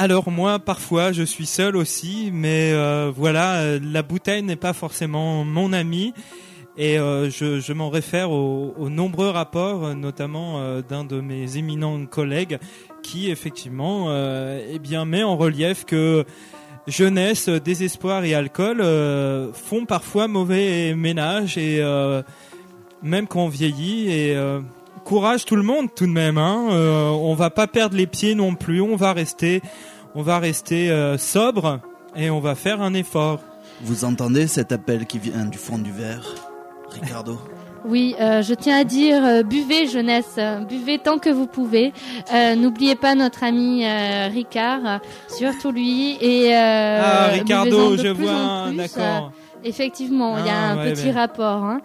Alors 0.01 0.31
moi, 0.31 0.61
parfois, 0.61 1.11
je 1.11 1.25
suis 1.25 1.45
seul 1.47 1.77
aussi, 1.77 2.31
mais 2.33 2.71
euh, 2.73 3.11
voilà, 3.13 3.57
euh, 3.57 3.81
la 3.83 4.05
bouteille 4.05 4.45
n'est 4.45 4.55
pas 4.55 4.73
forcément 4.73 5.45
mon 5.45 5.73
ami. 5.73 6.15
Et 6.77 7.01
euh, 7.01 7.29
je, 7.31 7.73
m'en 7.73 7.91
réfère 7.91 8.31
aux, 8.31 8.77
aux 8.79 8.91
nombreux 8.91 9.31
rapports, 9.31 9.97
notamment 9.97 10.81
d'un 10.83 11.03
de 11.03 11.21
mes 11.21 11.57
éminents 11.57 12.07
collègues, 12.07 12.61
qui 13.03 13.29
effectivement, 13.29 14.15
eh 14.15 14.79
bien, 14.79 15.05
met 15.05 15.25
en 15.25 15.37
relief 15.37 15.85
que 15.85 16.25
jeunesse, 16.87 17.49
désespoir 17.49 18.23
et 18.23 18.35
alcool 18.35 18.81
font 19.53 19.85
parfois 19.85 20.29
mauvais 20.29 20.95
ménage 20.95 21.59
et 21.59 21.83
même 23.03 23.27
quand 23.27 23.47
on 23.47 23.49
vieillit 23.49 24.11
et 24.13 24.37
courage 25.09 25.45
tout 25.47 25.57
le 25.57 25.63
monde 25.63 25.89
tout 25.95 26.07
de 26.07 26.13
même. 26.13 26.37
Hein, 26.39 26.69
euh, 26.71 27.09
on 27.09 27.35
va 27.35 27.49
pas 27.51 27.67
perdre 27.67 27.97
les 27.97 28.07
pieds 28.07 28.35
non 28.35 28.55
plus. 28.55 28.81
On 28.83 28.95
va 28.97 29.13
rester, 29.15 29.63
on 30.15 30.23
va 30.23 30.39
rester 30.39 30.91
euh, 30.91 31.17
sobre 31.17 31.81
et 32.15 32.29
on 32.31 32.41
va 32.41 32.55
faire 32.55 32.83
un 32.83 32.93
effort. 32.95 33.41
Vous 33.83 34.05
entendez 34.05 34.47
cet 34.49 34.71
appel 34.73 35.07
qui 35.07 35.19
vient 35.19 35.47
du 35.47 35.57
fond 35.59 35.79
du 35.79 35.93
verre 35.93 36.25
Ricardo? 36.91 37.39
Oui, 37.85 38.17
euh, 38.21 38.43
je 38.43 38.55
tiens 38.55 38.81
à 38.81 38.85
dire, 38.85 39.25
euh, 39.25 39.43
buvez 39.45 39.87
jeunesse, 39.87 40.35
euh, 40.37 40.59
buvez 40.65 40.99
tant 40.99 41.19
que 41.19 41.31
vous 41.31 41.47
pouvez. 41.47 41.93
Euh, 42.35 42.57
N'oubliez 42.57 42.97
pas 42.97 43.15
notre 43.15 43.45
ami 43.45 43.85
euh, 43.87 44.27
Ricard, 44.35 44.99
surtout 45.29 45.71
lui. 45.71 46.19
Et, 46.21 46.55
euh, 46.57 47.01
ah, 47.03 47.27
Ricardo, 47.29 47.97
je 47.97 48.09
vois, 48.09 48.73
d'accord. 48.77 49.31
euh, 49.33 49.59
effectivement, 49.65 50.39
il 50.39 50.47
y 50.47 50.49
a 50.49 50.55
Ah, 50.55 50.73
un 50.73 50.77
ouais, 50.79 50.93
petit 50.93 51.05
ouais. 51.07 51.13
rapport. 51.13 51.63
Hein. 51.65 51.81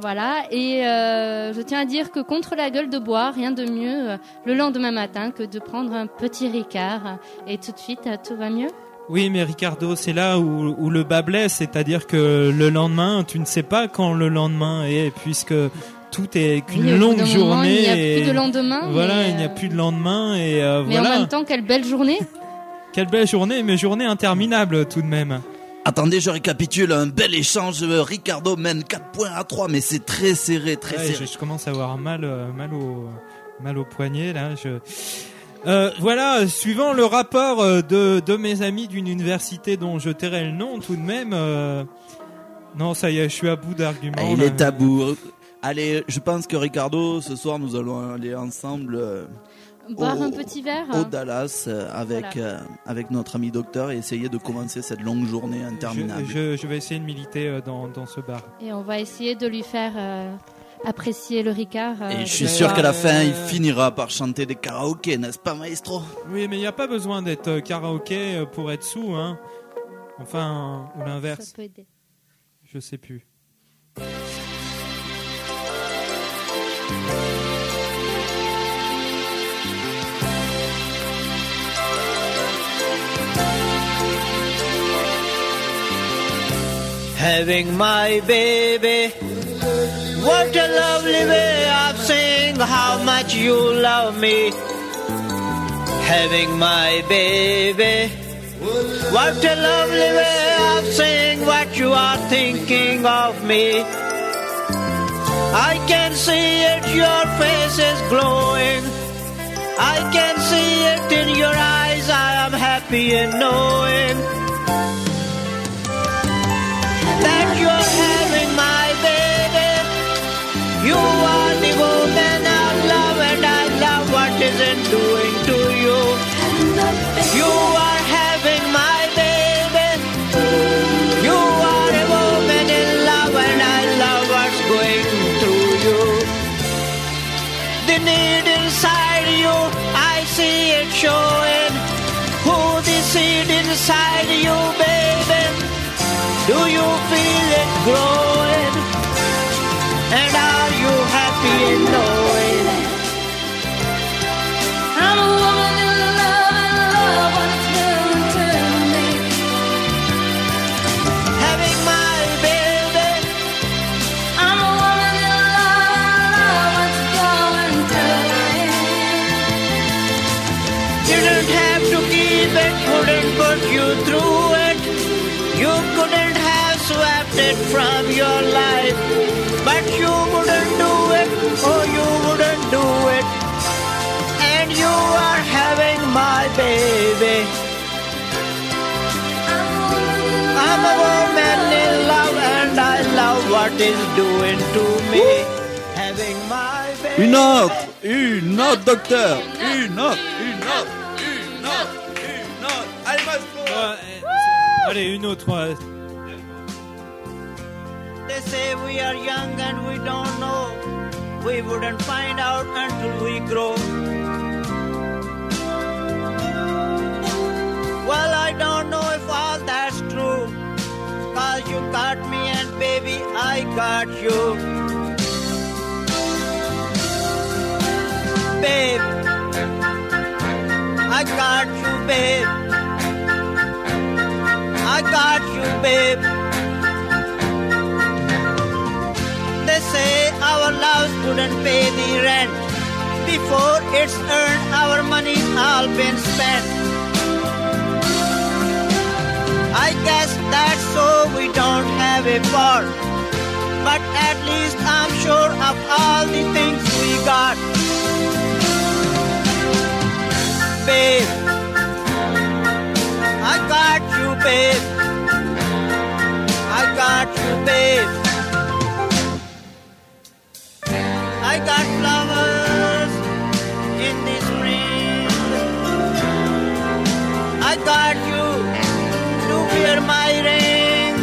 Voilà, 0.00 0.44
et 0.52 0.86
euh, 0.86 1.52
je 1.52 1.60
tiens 1.60 1.80
à 1.80 1.84
dire 1.84 2.12
que 2.12 2.20
contre 2.20 2.54
la 2.56 2.70
gueule 2.70 2.88
de 2.88 2.98
bois, 3.00 3.32
rien 3.32 3.50
de 3.50 3.64
mieux 3.64 4.10
euh, 4.10 4.16
le 4.44 4.54
lendemain 4.54 4.92
matin 4.92 5.32
que 5.32 5.42
de 5.42 5.58
prendre 5.58 5.92
un 5.92 6.06
petit 6.06 6.48
Ricard 6.48 7.18
et 7.48 7.58
tout 7.58 7.72
de 7.72 7.78
suite 7.78 8.06
euh, 8.06 8.16
tout 8.26 8.36
va 8.36 8.48
mieux? 8.48 8.68
Oui, 9.08 9.28
mais 9.28 9.42
Ricardo, 9.42 9.96
c'est 9.96 10.12
là 10.12 10.38
où, 10.38 10.74
où 10.78 10.90
le 10.90 11.02
bas 11.02 11.22
blesse, 11.22 11.54
c'est-à-dire 11.54 12.06
que 12.06 12.52
le 12.56 12.68
lendemain, 12.70 13.24
tu 13.26 13.40
ne 13.40 13.44
sais 13.44 13.62
pas 13.64 13.88
quand 13.88 14.12
le 14.12 14.28
lendemain 14.28 14.84
est, 14.84 15.10
puisque 15.22 15.54
tout 16.12 16.28
est 16.34 16.60
qu'une 16.64 16.84
Oui, 16.92 16.98
longue 16.98 17.16
moment, 17.18 17.26
journée. 17.26 17.74
il 17.76 17.80
n'y 17.80 17.88
a 17.88 17.96
et- 17.96 18.16
plus 18.20 18.28
de 18.28 18.36
lendemain, 18.36 18.80
Voilà, 18.90 19.26
il 19.28 19.34
n'y 19.36 19.42
a 19.42 19.46
euh, 19.46 19.54
plus 19.54 19.68
de 19.68 19.74
lendemain 19.76 20.36
et 20.36 20.60
Mais 20.60 20.82
voilà. 20.94 21.00
en 21.16 21.18
même 21.20 21.28
temps, 21.28 21.42
quelle 21.42 21.62
belle 21.62 21.84
journée 21.84 22.18
Quelle 22.92 23.06
belle 23.08 23.26
journée, 23.26 23.62
mais 23.64 23.76
journée 23.76 24.04
interminable 24.04 24.86
tout 24.86 25.02
de 25.02 25.06
même. 25.06 25.40
Attendez, 25.88 26.20
je 26.20 26.28
récapitule. 26.28 26.92
Un 26.92 27.06
bel 27.06 27.34
échange. 27.34 27.82
Ricardo 27.82 28.56
mène 28.56 28.84
4 28.84 29.10
points 29.12 29.30
à 29.34 29.42
3, 29.42 29.68
mais 29.68 29.80
c'est 29.80 30.04
très 30.04 30.34
serré, 30.34 30.76
très 30.76 30.98
Ouais, 30.98 31.06
serré. 31.12 31.26
je, 31.26 31.32
je 31.32 31.38
commence 31.38 31.66
à 31.66 31.70
avoir 31.70 31.96
mal, 31.96 32.24
euh, 32.24 32.52
mal 32.52 32.74
au, 32.74 33.08
mal 33.62 33.78
au 33.78 33.84
poignet 33.86 34.34
là. 34.34 34.54
Je... 34.54 34.78
Euh, 35.66 35.90
voilà, 35.98 36.46
suivant 36.46 36.92
le 36.92 37.06
rapport 37.06 37.62
euh, 37.62 37.80
de, 37.80 38.20
de 38.24 38.36
mes 38.36 38.60
amis 38.60 38.86
d'une 38.86 39.08
université 39.08 39.78
dont 39.78 39.98
je 39.98 40.10
tairai 40.10 40.44
le 40.44 40.52
nom 40.52 40.78
tout 40.78 40.94
de 40.94 41.00
même. 41.00 41.30
euh, 41.32 41.84
Non, 42.78 42.92
ça 42.92 43.10
y 43.10 43.18
est, 43.18 43.30
je 43.30 43.34
suis 43.34 43.48
à 43.48 43.56
bout 43.56 43.72
d'arguments. 43.74 44.28
Il 44.30 44.38
là. 44.40 44.44
est 44.44 44.56
tabou. 44.56 45.16
Allez, 45.62 46.04
je 46.06 46.20
pense 46.20 46.46
que 46.46 46.56
Ricardo, 46.56 47.22
ce 47.22 47.34
soir, 47.34 47.58
nous 47.58 47.76
allons 47.76 48.12
aller 48.12 48.34
ensemble 48.34 49.26
Boire 49.94 50.18
au- 50.20 50.22
un 50.24 50.30
petit 50.30 50.62
verre 50.62 50.86
au 50.94 51.04
Dallas 51.04 51.64
euh, 51.68 51.88
avec, 51.92 52.26
Voilà. 52.34 52.56
euh, 52.58 52.60
avec 52.86 53.10
notre 53.10 53.36
ami 53.36 53.50
docteur 53.50 53.90
et 53.90 53.96
essayer 53.96 54.28
de 54.28 54.38
commencer 54.38 54.82
cette 54.82 55.00
longue 55.02 55.26
journée 55.26 55.62
interminable. 55.64 56.24
Je, 56.26 56.52
je, 56.52 56.56
je 56.56 56.66
vais 56.66 56.76
essayer 56.76 57.00
de 57.00 57.04
militer 57.04 57.48
euh, 57.48 57.60
dans, 57.60 57.88
dans 57.88 58.06
ce 58.06 58.20
bar. 58.20 58.42
Et 58.60 58.72
on 58.72 58.82
va 58.82 58.98
essayer 59.00 59.34
de 59.34 59.46
lui 59.46 59.62
faire 59.62 59.92
euh, 59.96 60.34
apprécier 60.84 61.42
le 61.42 61.50
Ricard. 61.50 62.02
euh, 62.02 62.10
Et 62.10 62.26
je 62.26 62.32
suis 62.32 62.48
sûr 62.48 62.72
qu'à 62.74 62.82
la 62.82 62.92
fin, 62.92 63.22
il 63.22 63.32
finira 63.34 63.94
par 63.94 64.10
chanter 64.10 64.46
des 64.46 64.54
karaokés, 64.56 65.16
n'est-ce 65.18 65.38
pas, 65.38 65.54
maestro? 65.54 66.02
Oui, 66.30 66.46
mais 66.48 66.56
il 66.56 66.60
n'y 66.60 66.66
a 66.66 66.72
pas 66.72 66.86
besoin 66.86 67.22
d'être 67.22 67.48
euh, 67.48 67.60
karaoké 67.60 68.44
pour 68.52 68.70
être 68.72 68.84
sous, 68.84 69.14
hein. 69.14 69.38
Enfin, 70.20 70.90
ou 70.96 71.04
l'inverse. 71.04 71.44
Ça 71.46 71.52
peut 71.54 71.62
aider. 71.62 71.86
Je 72.64 72.80
sais 72.80 72.98
plus. 72.98 73.24
Having 87.18 87.76
my 87.76 88.20
baby, 88.28 89.12
what 90.22 90.54
a 90.54 90.68
lovely 90.82 91.24
way 91.26 91.68
of 91.88 91.98
saying 91.98 92.54
how 92.60 93.02
much 93.02 93.34
you 93.34 93.58
love 93.74 94.16
me. 94.20 94.52
Having 96.14 96.58
my 96.60 97.04
baby, 97.08 98.08
what 99.10 99.44
a 99.44 99.54
lovely 99.70 100.10
way 100.20 100.78
of 100.78 100.84
saying 100.94 101.44
what 101.44 101.76
you 101.76 101.92
are 101.92 102.18
thinking 102.28 103.04
of 103.04 103.44
me. 103.44 103.80
I 105.70 105.74
can 105.88 106.12
see 106.14 106.48
it, 106.72 106.82
your 106.94 107.22
face 107.42 107.78
is 107.90 108.00
glowing. 108.12 108.82
I 109.76 109.96
can 110.12 110.34
see 110.50 110.72
it 110.92 111.12
in 111.20 111.36
your 111.36 111.56
eyes, 111.82 112.08
I 112.08 112.46
am 112.46 112.52
happy 112.52 113.12
in 113.12 113.30
knowing 113.40 114.38
feel 147.88 148.27
But 179.78 179.90
you 179.96 180.10
wouldn't 180.34 180.72
do 180.82 180.92
it, 181.20 181.28
oh, 181.70 181.82
you 181.96 182.06
wouldn't 182.26 182.64
do 182.74 182.84
it. 183.16 183.26
And 184.58 184.68
you 184.72 184.94
are 185.26 185.42
having 185.56 186.00
my 186.10 186.42
baby. 186.58 187.46
I'm 190.66 190.82
a 190.82 190.94
woman 191.06 191.60
in 191.84 191.92
love 192.10 192.36
and 192.58 192.80
I 192.80 192.96
love 193.20 193.42
what 193.54 193.72
is 193.78 194.00
doing 194.18 194.58
to 194.74 194.84
me. 195.12 195.26
Having 195.94 196.38
my 196.48 196.82
baby. 197.00 197.22
Une 197.22 197.36
autre 197.36 197.82
Une 198.02 198.60
autre, 198.60 198.84
docteur 198.84 199.38
Une 199.60 200.00
autre 200.00 200.18
Une 200.42 200.64
autre 200.76 200.94
Une 201.22 201.66
autre 201.66 201.96
Une 202.26 202.64
autre 202.64 202.92
Allez, 203.06 203.24
maestro 203.26 203.62
Allez, 204.88 205.04
une 205.14 205.26
autre. 205.26 205.46
Say 208.50 208.74
we 208.74 208.98
are 209.00 209.14
young 209.14 209.52
and 209.60 209.76
we 209.86 209.96
don't 210.10 210.34
know. 210.40 210.64
We 211.46 211.60
wouldn't 211.62 212.00
find 212.02 212.40
out 212.40 212.66
until 212.84 213.14
we 213.24 213.40
grow. 213.50 213.74
Well, 218.10 218.32
I 218.46 218.50
don't 218.64 218.88
know 218.90 219.06
if 219.18 219.28
all 219.40 219.58
that's 219.70 219.98
true. 220.12 220.44
Cause 221.34 221.62
you 221.70 221.80
got 221.98 222.18
me 222.32 222.40
and 222.58 222.70
baby, 222.78 223.16
I 223.52 223.56
got 223.80 224.08
you. 224.24 224.40
Babe, 228.64 229.00
I 231.18 231.22
got 231.42 231.66
you, 231.82 231.92
babe. 232.10 232.46
I 234.96 234.98
got 235.16 235.42
you, 235.54 235.66
babe. 235.82 236.37
Our 240.68 240.80
loves 240.80 241.14
couldn't 241.24 241.54
pay 241.64 241.84
the 241.98 242.10
rent. 242.28 242.52
Before 243.24 243.78
it's 244.00 244.16
earned, 244.38 244.64
our 244.82 245.02
money's 245.02 245.48
all 245.56 245.86
been 246.00 246.16
spent. 246.18 246.66
I 249.86 249.88
guess 250.04 250.30
that's 250.52 250.84
so 250.94 251.08
we 251.36 251.46
don't 251.60 251.88
have 252.04 252.26
a 252.26 252.38
fault. 252.52 252.88
But 253.86 254.02
at 254.28 254.36
least 254.50 254.78
I'm 254.96 255.12
sure 255.24 255.52
of 255.68 255.76
all 255.96 256.26
the 256.36 256.44
things 256.56 256.82
we 257.00 257.10
got. 257.24 257.56
Babe, 260.86 261.28
I 263.52 263.54
got 263.74 264.00
you, 264.18 264.28
babe. 264.44 264.84
I 266.78 266.82
got 267.00 267.28
you, 267.40 267.52
babe. 267.64 268.27
Got 271.58 271.86
flowers 271.98 273.12
in. 274.06 274.28
I 277.70 277.76
got 277.84 278.16
you 278.32 278.46
to 279.48 279.56
wear 279.72 280.00
my 280.00 280.30
ring. 280.48 281.20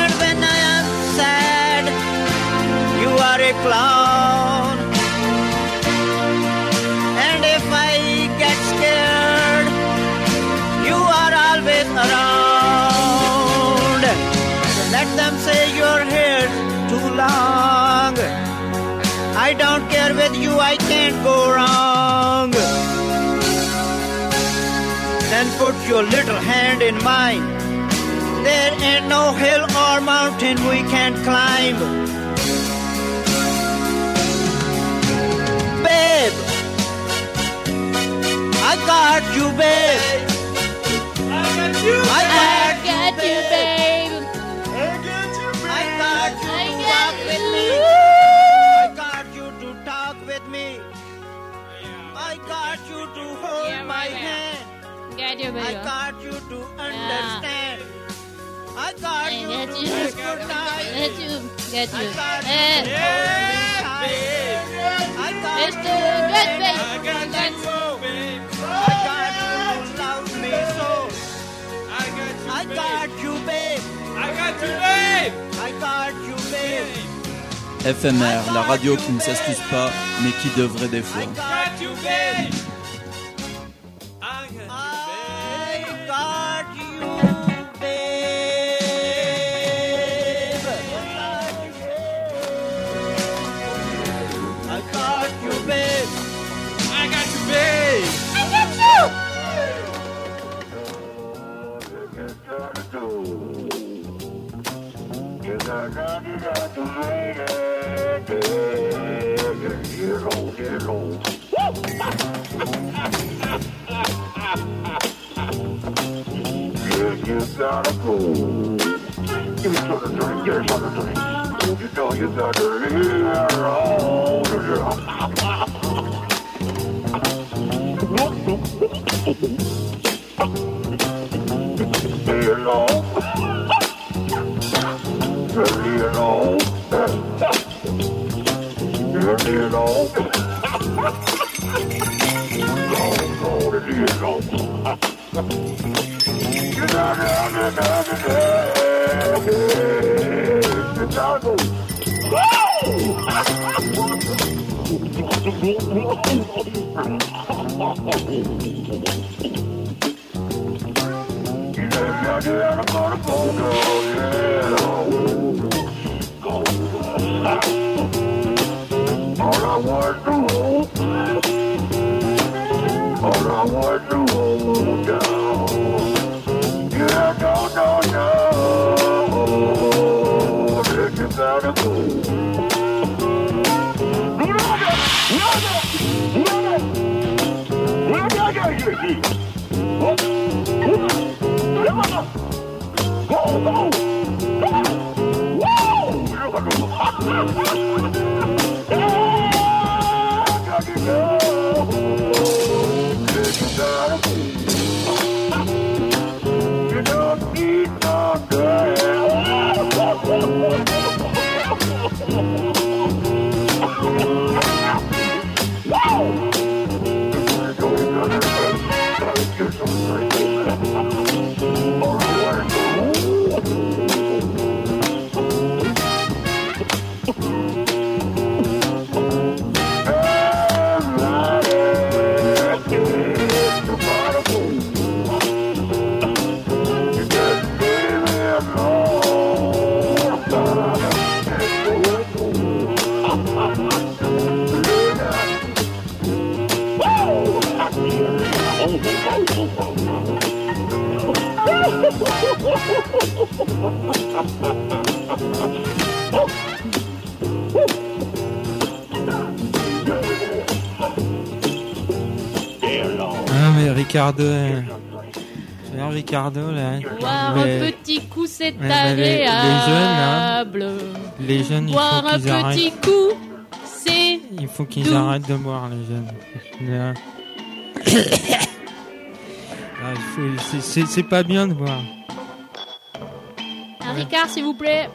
And 0.00 0.12
when 0.20 0.38
I 0.44 0.58
am 0.76 0.86
sad, 1.16 1.84
you 3.00 3.10
are 3.28 3.40
a 3.50 3.52
clown. 3.64 4.76
And 7.26 7.40
if 7.56 7.66
I 7.72 7.92
get 8.42 8.58
scared, 8.72 9.68
you 10.88 10.98
are 11.22 11.34
always 11.48 11.88
around. 12.04 13.24
Let 14.92 15.08
them 15.16 15.34
say 15.38 15.63
your 25.86 26.02
little 26.02 26.36
hand 26.36 26.80
in 26.82 26.96
mine. 27.04 27.44
There 28.42 28.72
ain't 28.80 29.06
no 29.06 29.32
hill 29.32 29.64
or 29.64 30.00
mountain 30.00 30.56
we 30.68 30.80
can't 30.94 31.16
climb. 31.26 31.78
Babe, 35.84 36.36
I 38.70 38.74
got 38.86 39.22
you, 39.36 39.46
babe. 39.60 40.00
I 41.30 41.48
got 41.56 41.84
you, 41.84 41.96
I 42.08 42.22
got, 42.36 43.14
you, 43.24 43.38
babe. 43.52 44.12
I 44.72 44.96
got 45.08 45.30
you, 45.38 45.48
I 45.68 45.82
got 46.00 46.32
you 46.44 46.60
to 46.62 46.76
walk 46.88 47.16
with 47.28 47.44
me. 47.54 47.66
I 48.76 48.90
got 48.96 49.26
you 49.36 49.46
to 49.60 49.84
talk 49.84 50.16
with 50.26 50.46
me. 50.48 50.80
I 52.16 52.36
got 52.48 52.78
you 52.88 53.00
to 53.16 53.24
hold 53.42 53.86
my 53.86 54.06
hand. 54.06 54.43
Got 55.34 55.42
you, 55.42 55.50
I 55.50 55.52
baby. 55.52 55.82
got 55.82 56.14
you 56.22 56.30
to 56.30 56.58
understand. 56.78 57.82
I 58.76 58.92
got 59.02 59.32
you 59.32 59.48
got 59.48 59.66
to 59.66 59.80
you. 59.82 59.90
goodnight. 60.14 60.86
Got 60.94 61.18
you. 61.18 61.34
Got 61.74 61.90
I 61.90 62.02
you. 62.04 62.10
got 62.14 62.42
you 62.44 62.54
Eh. 62.54 62.82
to. 62.84 62.94
I 65.18 65.34
got 65.42 65.58
Mr. 65.58 65.74
you. 65.74 65.90
Babe. 65.90 66.62
I 66.62 67.02
got 67.02 67.50
you. 67.50 67.74
I 68.62 68.78
got 69.04 69.34
you 69.42 69.58
to 69.90 69.98
love 69.98 70.30
me 70.38 70.54
so. 70.78 70.90
I 71.90 72.06
got 72.14 72.34
you, 72.38 72.50
I 72.50 72.62
got 72.78 73.10
you, 73.22 73.34
babe. 73.44 73.82
I 74.14 74.30
got 74.38 74.54
you, 74.62 74.72
babe. 74.86 75.32
I 75.58 75.70
got 75.80 76.14
you, 76.28 76.36
babe. 76.52 76.94
FMR, 77.84 78.42
la 78.54 78.62
radio 78.62 78.96
qui 78.96 79.10
ne 79.12 79.20
s'excuse 79.20 79.60
pas, 79.70 79.90
mais 80.22 80.30
qui 80.40 80.48
devrait 80.56 80.88
des 80.88 81.02
fois. 81.02 81.22
got 81.26 81.82
you, 81.82 81.90
babe. 82.04 82.54
You 103.04 103.18
gotta 117.58 117.92
go. 118.00 118.18
Give 119.60 119.70
me 119.70 119.78
something 119.78 120.10
to 120.10 120.16
drink. 120.16 120.44
Give 120.46 120.54
me 120.62 120.68
something 120.68 120.90
to 120.90 121.00
drink. 121.02 121.18
You 121.80 121.88
know 121.94 122.08
you 122.14 122.28
gotta 122.34 122.64
hear 122.88 123.66
all 123.66 124.44
Hello. 129.36 130.03
Música 163.44 163.93
Ah 262.82 263.70
mais 263.76 263.90
Ricardo, 263.90 264.42
euh, 264.44 264.80
Ricardo 266.10 266.70
là. 266.72 266.98
Boire 267.20 267.54
mais- 267.56 267.80
un 267.88 267.90
petit 267.92 268.20
coup, 268.26 268.46
c'est 268.46 268.72
Ouais, 268.72 268.74
mais 268.80 269.14
les- 269.16 269.22
les 269.38 269.46
jeunes, 269.46 269.48
agréable. 270.18 270.86
Les 271.40 271.64
jeunes, 271.64 271.88
il 271.88 271.92
Boire 271.92 272.20
faut 272.22 272.28
un 272.28 272.38
qu'ils 272.38 272.50
arrêtent. 272.50 272.76
petit 272.76 272.90
coup, 272.90 273.32
c'est 273.84 274.40
Il 274.60 274.68
faut 274.68 274.84
qu'ils 274.84 275.04
doux. 275.04 275.14
arrêtent 275.14 275.48
de 275.48 275.54
boire 275.56 275.88
les 275.88 276.04
jeunes. 276.04 276.28
Là. 276.90 277.14
C'est- 280.80 281.22
pas 281.22 281.42
bien 281.42 281.66
de 281.68 281.74
boire. 281.74 282.00
Un 284.00 284.12
Ricard, 284.14 284.48
s'il 284.48 284.64
vous 284.64 284.74
plaît. 284.74 285.08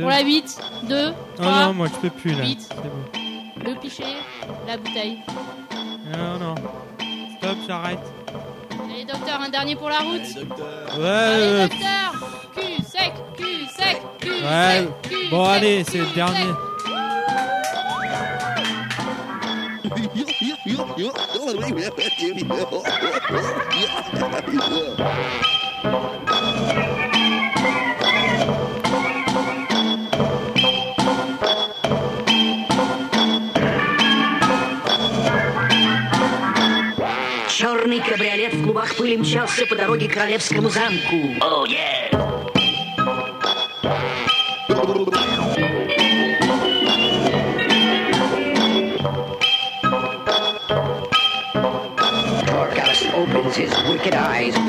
Pour 0.00 0.08
la 0.10 0.20
8, 0.22 0.60
2, 0.88 1.12
Oh 1.12 1.42
3, 1.42 1.64
non, 1.66 1.74
moi 1.74 1.86
je 1.88 2.00
peux 2.00 2.10
plus 2.10 2.32
là. 2.32 2.44
Huit. 2.44 2.60
C'est 2.68 2.74
bon. 2.82 3.70
le 3.70 3.74
pichet, 3.80 4.04
la 4.66 4.76
bouteille. 4.76 5.18
Non, 6.12 6.38
non. 6.38 6.54
Stop, 7.38 7.56
j'arrête. 7.66 7.98
Allez, 8.84 9.04
docteur, 9.04 9.40
un 9.40 9.48
dernier 9.48 9.76
pour 9.76 9.88
la 9.88 9.98
route. 9.98 10.20
Ouais, 10.20 11.04
Allez, 11.04 11.42
euh, 11.42 11.68
docteur. 11.68 12.30
Cul 12.54 12.82
sec, 12.84 13.12
cul 13.36 13.66
sec, 13.76 14.00
cul 14.20 14.28
ouais. 14.30 14.78
sec, 14.78 14.88
cul 15.02 15.28
Bon, 15.30 15.44
sec, 15.46 15.54
allez, 15.56 15.84
c'est 15.84 15.98
le 15.98 16.06
dernier. 16.14 16.36
sec. 16.38 16.54
Черный 37.48 38.00
кабриолет 38.00 38.54
в 38.54 38.64
клубах 38.64 38.96
пыли 38.96 39.16
мчался 39.18 39.66
по 39.66 39.76
дороге 39.76 40.08
к 40.08 40.14
королевскому 40.14 40.68
замку. 40.68 41.16
Oh 41.40 41.64
yeah! 41.66 42.26
Opens 53.16 53.56
his 53.56 53.72
wicked 53.88 54.14
eyes. 54.14 54.54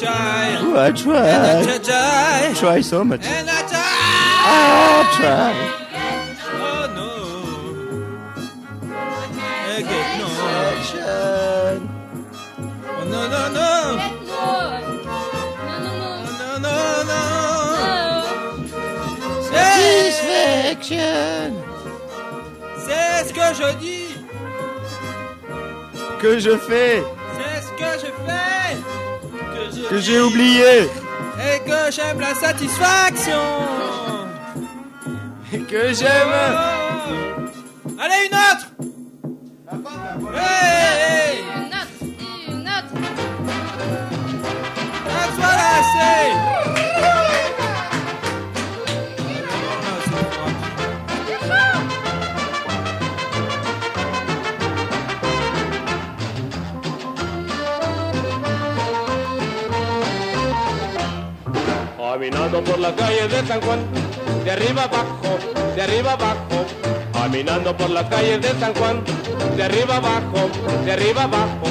yes, 0.00 0.02
I 0.02 0.04
try. 0.04 0.12
try. 0.52 0.56
Oh, 0.60 0.76
And 0.76 0.78
I 0.78 0.92
try. 0.92 1.78
try. 1.84 2.50
I 2.50 2.52
try 2.54 2.80
so 2.82 3.04
much. 3.04 3.24
And 3.26 3.50
I 3.50 3.52
try. 3.72 3.96
I 4.44 4.46
try. 5.18 5.54
Oh 6.54 6.84
no. 6.96 7.10
I 9.74 9.76
get 9.90 10.06
no. 10.18 10.26
Oh, 12.88 13.04
no, 13.04 13.20
no, 13.34 13.42
no. 13.58 13.72
No, 16.38 16.50
no, 16.66 16.78
no. 17.10 17.22
Satisfaction. 19.50 21.48
C'est 22.86 23.18
ce 23.28 23.32
que 23.32 23.48
je 23.54 23.72
dis. 23.78 24.08
Que 26.20 26.38
je 26.38 26.56
fais 26.56 27.02
que 29.92 30.00
j'ai 30.00 30.20
oublié 30.20 30.88
Et 31.38 31.58
que 31.68 31.90
j'aime 31.90 32.20
la 32.20 32.34
satisfaction. 32.34 33.42
Et 35.52 35.58
que 35.58 35.92
j'aime. 35.92 36.71
Por 62.66 62.78
las 62.78 62.92
calles 62.92 63.30
de 63.30 63.46
San 63.46 63.60
Juan, 63.60 63.80
de 64.44 64.50
arriba 64.50 64.84
abajo, 64.84 65.38
de 65.74 65.82
arriba 65.82 66.12
abajo. 66.12 66.64
Caminando 67.12 67.76
por 67.76 67.90
las 67.90 68.08
calles 68.08 68.40
de 68.40 68.48
San 68.58 68.74
Juan, 68.74 69.02
de 69.56 69.62
arriba 69.62 69.96
abajo, 69.96 70.50
de 70.84 70.92
arriba 70.92 71.24
abajo. 71.24 71.66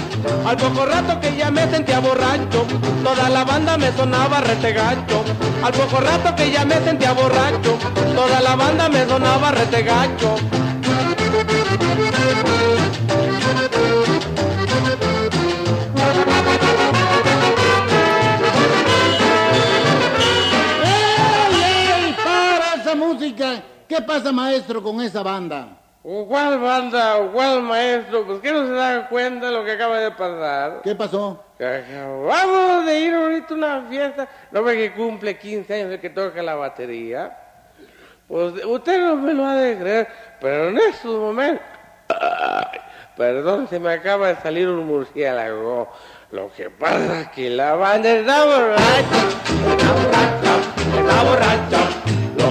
Al 0.46 0.58
poco 0.58 0.86
rato 0.86 1.20
que 1.20 1.36
ya 1.36 1.52
me 1.52 1.70
sentía 1.70 2.00
borracho, 2.00 2.66
toda 3.04 3.30
la 3.30 3.44
banda 3.44 3.78
me 3.78 3.92
sonaba 3.92 4.42
retegacho. 4.42 5.24
Al 5.64 5.74
poco 5.74 6.00
rato 6.00 6.36
que 6.36 6.52
ya 6.52 6.66
me 6.66 6.76
sentía 6.82 7.14
borracho, 7.14 7.78
toda 8.16 8.42
la 8.42 8.56
banda 8.56 8.90
me 8.90 9.06
sonaba 9.06 9.52
retegacho. 9.52 10.36
Música! 23.42 23.64
¿Qué 23.88 24.02
pasa, 24.02 24.32
maestro, 24.32 24.82
con 24.82 25.02
esa 25.02 25.22
banda? 25.24 25.78
¿Cuál 26.02 26.60
banda 26.60 27.18
o 27.18 27.32
cuál 27.32 27.62
maestro? 27.62 28.26
Pues 28.26 28.40
que 28.40 28.52
no 28.52 28.66
se 28.66 28.74
dan 28.74 29.08
cuenta 29.08 29.48
de 29.48 29.52
lo 29.52 29.66
que 29.66 29.74
acaba 29.74 30.00
de 30.00 30.12
pasar. 30.12 30.82
¿Qué 30.84 30.96
pasó? 30.96 31.44
Acabamos 31.60 32.86
de 32.86 33.00
ir 33.00 33.14
ahorita 33.14 33.54
a 33.54 33.58
una 33.58 33.82
fiesta. 33.88 34.28
¿No 34.52 34.64
ve 34.64 34.76
que 34.78 34.94
cumple 34.94 35.38
15 35.38 35.74
años 35.74 35.92
el 35.92 36.00
que 36.00 36.10
toca 36.10 36.42
la 36.42 36.56
batería? 36.56 37.38
Pues 38.28 38.66
usted 38.66 39.00
no 39.00 39.16
me 39.18 39.34
lo 39.34 39.46
ha 39.46 39.56
de 39.56 39.78
creer, 39.78 40.08
pero 40.40 40.70
en 40.70 40.78
estos 40.78 41.20
momentos... 41.20 41.66
Perdón, 43.18 43.68
se 43.70 43.78
me 43.78 43.92
acaba 43.92 44.30
de 44.30 44.36
salir 44.38 44.70
un 44.70 44.88
murciélago. 44.88 45.92
Lo 46.32 46.52
que 46.54 46.70
pasa 46.70 47.22
es 47.22 47.28
que 47.30 47.50
la 47.50 47.76
banda 47.76 48.10
está 48.10 48.46
borracha. 48.46 49.02
Está 49.70 49.92
borracha, 49.92 50.56
está 50.98 51.24
borracha. 51.24 51.91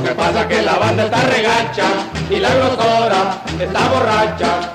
Lo 0.01 0.09
que 0.09 0.15
pasa 0.15 0.41
es 0.41 0.47
que 0.47 0.63
la 0.63 0.79
banda 0.79 1.05
está 1.05 1.21
regacha. 1.27 1.85
Y 2.31 2.37
la 2.37 2.55
grosora 2.55 3.43
está 3.61 3.89
borracha. 3.91 4.73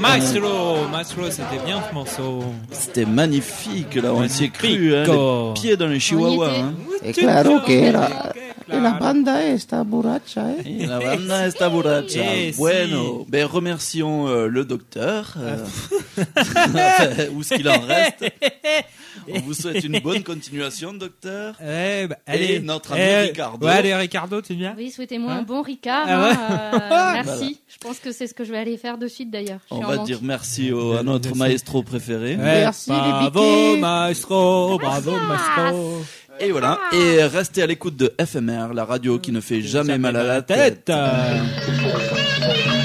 Maestro 0.00 0.88
Maestro, 0.90 1.22
c'était 1.30 1.64
bien 1.64 1.82
ce 1.88 1.94
morceau. 1.94 2.44
C'était 2.70 3.04
magnifique, 3.04 3.94
là, 3.96 4.12
on 4.14 4.28
s'y 4.28 4.44
est 4.44 4.48
cru, 4.48 4.94
hein, 4.94 5.04
les 5.06 5.60
pieds 5.60 5.76
dans 5.76 5.86
le 5.86 5.98
chihuahua. 5.98 6.50
Hein. 6.50 6.74
Eh, 7.02 7.12
claro 7.12 7.60
que 7.60 7.72
era. 7.72 8.08
Y 8.70 8.80
la 8.80 8.92
banda 8.98 9.44
está 9.46 9.82
borracha, 9.82 10.50
¿eh? 10.64 10.82
Et 10.82 10.86
la 10.86 10.98
banda 10.98 11.46
está 11.46 11.68
borracha. 11.68 12.34
Eh, 12.36 12.52
bueno, 12.56 13.24
ben 13.28 13.44
remercions 13.46 14.26
euh, 14.28 14.46
le 14.48 14.64
docteur. 14.64 15.34
euh, 15.38 15.64
enfin, 16.36 17.06
où 17.34 17.40
est-ce 17.40 17.54
qu'il 17.54 17.68
en 17.68 17.80
reste 17.80 18.24
On 19.30 19.40
vous 19.40 19.52
souhaite 19.52 19.84
une 19.84 19.98
bonne 20.00 20.22
continuation, 20.22 20.94
docteur. 20.94 21.54
Eh, 21.60 22.06
bah, 22.06 22.16
Et 22.28 22.30
allez, 22.30 22.60
notre 22.60 22.92
ami 22.92 23.02
Eh, 23.02 23.18
Ricardo. 23.28 23.66
Ouais, 23.66 23.72
allez, 23.72 23.94
Ricardo, 23.94 24.40
tu 24.40 24.54
viens 24.54 24.74
Oui, 24.76 24.90
souhaitez-moi 24.90 25.32
Hein 25.32 25.38
un 25.40 25.42
bon 25.42 25.60
Ricard. 25.60 26.04
Ah 26.06 26.22
ouais 26.22 26.30
hein, 26.32 26.70
euh, 26.72 27.12
merci. 27.24 27.26
Voilà. 27.26 27.50
Je 27.68 27.76
pense 27.78 27.98
que 27.98 28.12
c'est 28.12 28.26
ce 28.26 28.32
que 28.34 28.44
je 28.44 28.52
vais 28.52 28.58
aller 28.58 28.76
faire 28.78 28.96
de 28.96 29.06
suite 29.06 29.30
d'ailleurs. 29.30 29.60
On 29.70 29.80
va 29.80 29.98
dire 29.98 30.20
merci 30.22 30.72
au- 30.72 30.92
à 30.96 31.02
notre 31.02 31.34
maestro 31.36 31.82
préféré. 31.82 32.36
Ouais, 32.36 32.66
bravo, 32.86 33.76
maestro, 33.76 34.78
bravo, 34.78 35.10
maestro. 35.12 36.02
Et 36.40 36.50
voilà. 36.52 36.78
Et 36.92 37.22
restez 37.24 37.62
à 37.62 37.66
l'écoute 37.66 37.96
de 37.96 38.12
FMR, 38.24 38.72
la 38.74 38.84
radio 38.84 39.18
qui 39.18 39.32
ne 39.32 39.40
fait 39.40 39.60
jamais 39.60 39.98
mal 39.98 40.16
à 40.16 40.22
la 40.22 40.42
tête. 40.42 40.84
tête. 40.84 42.77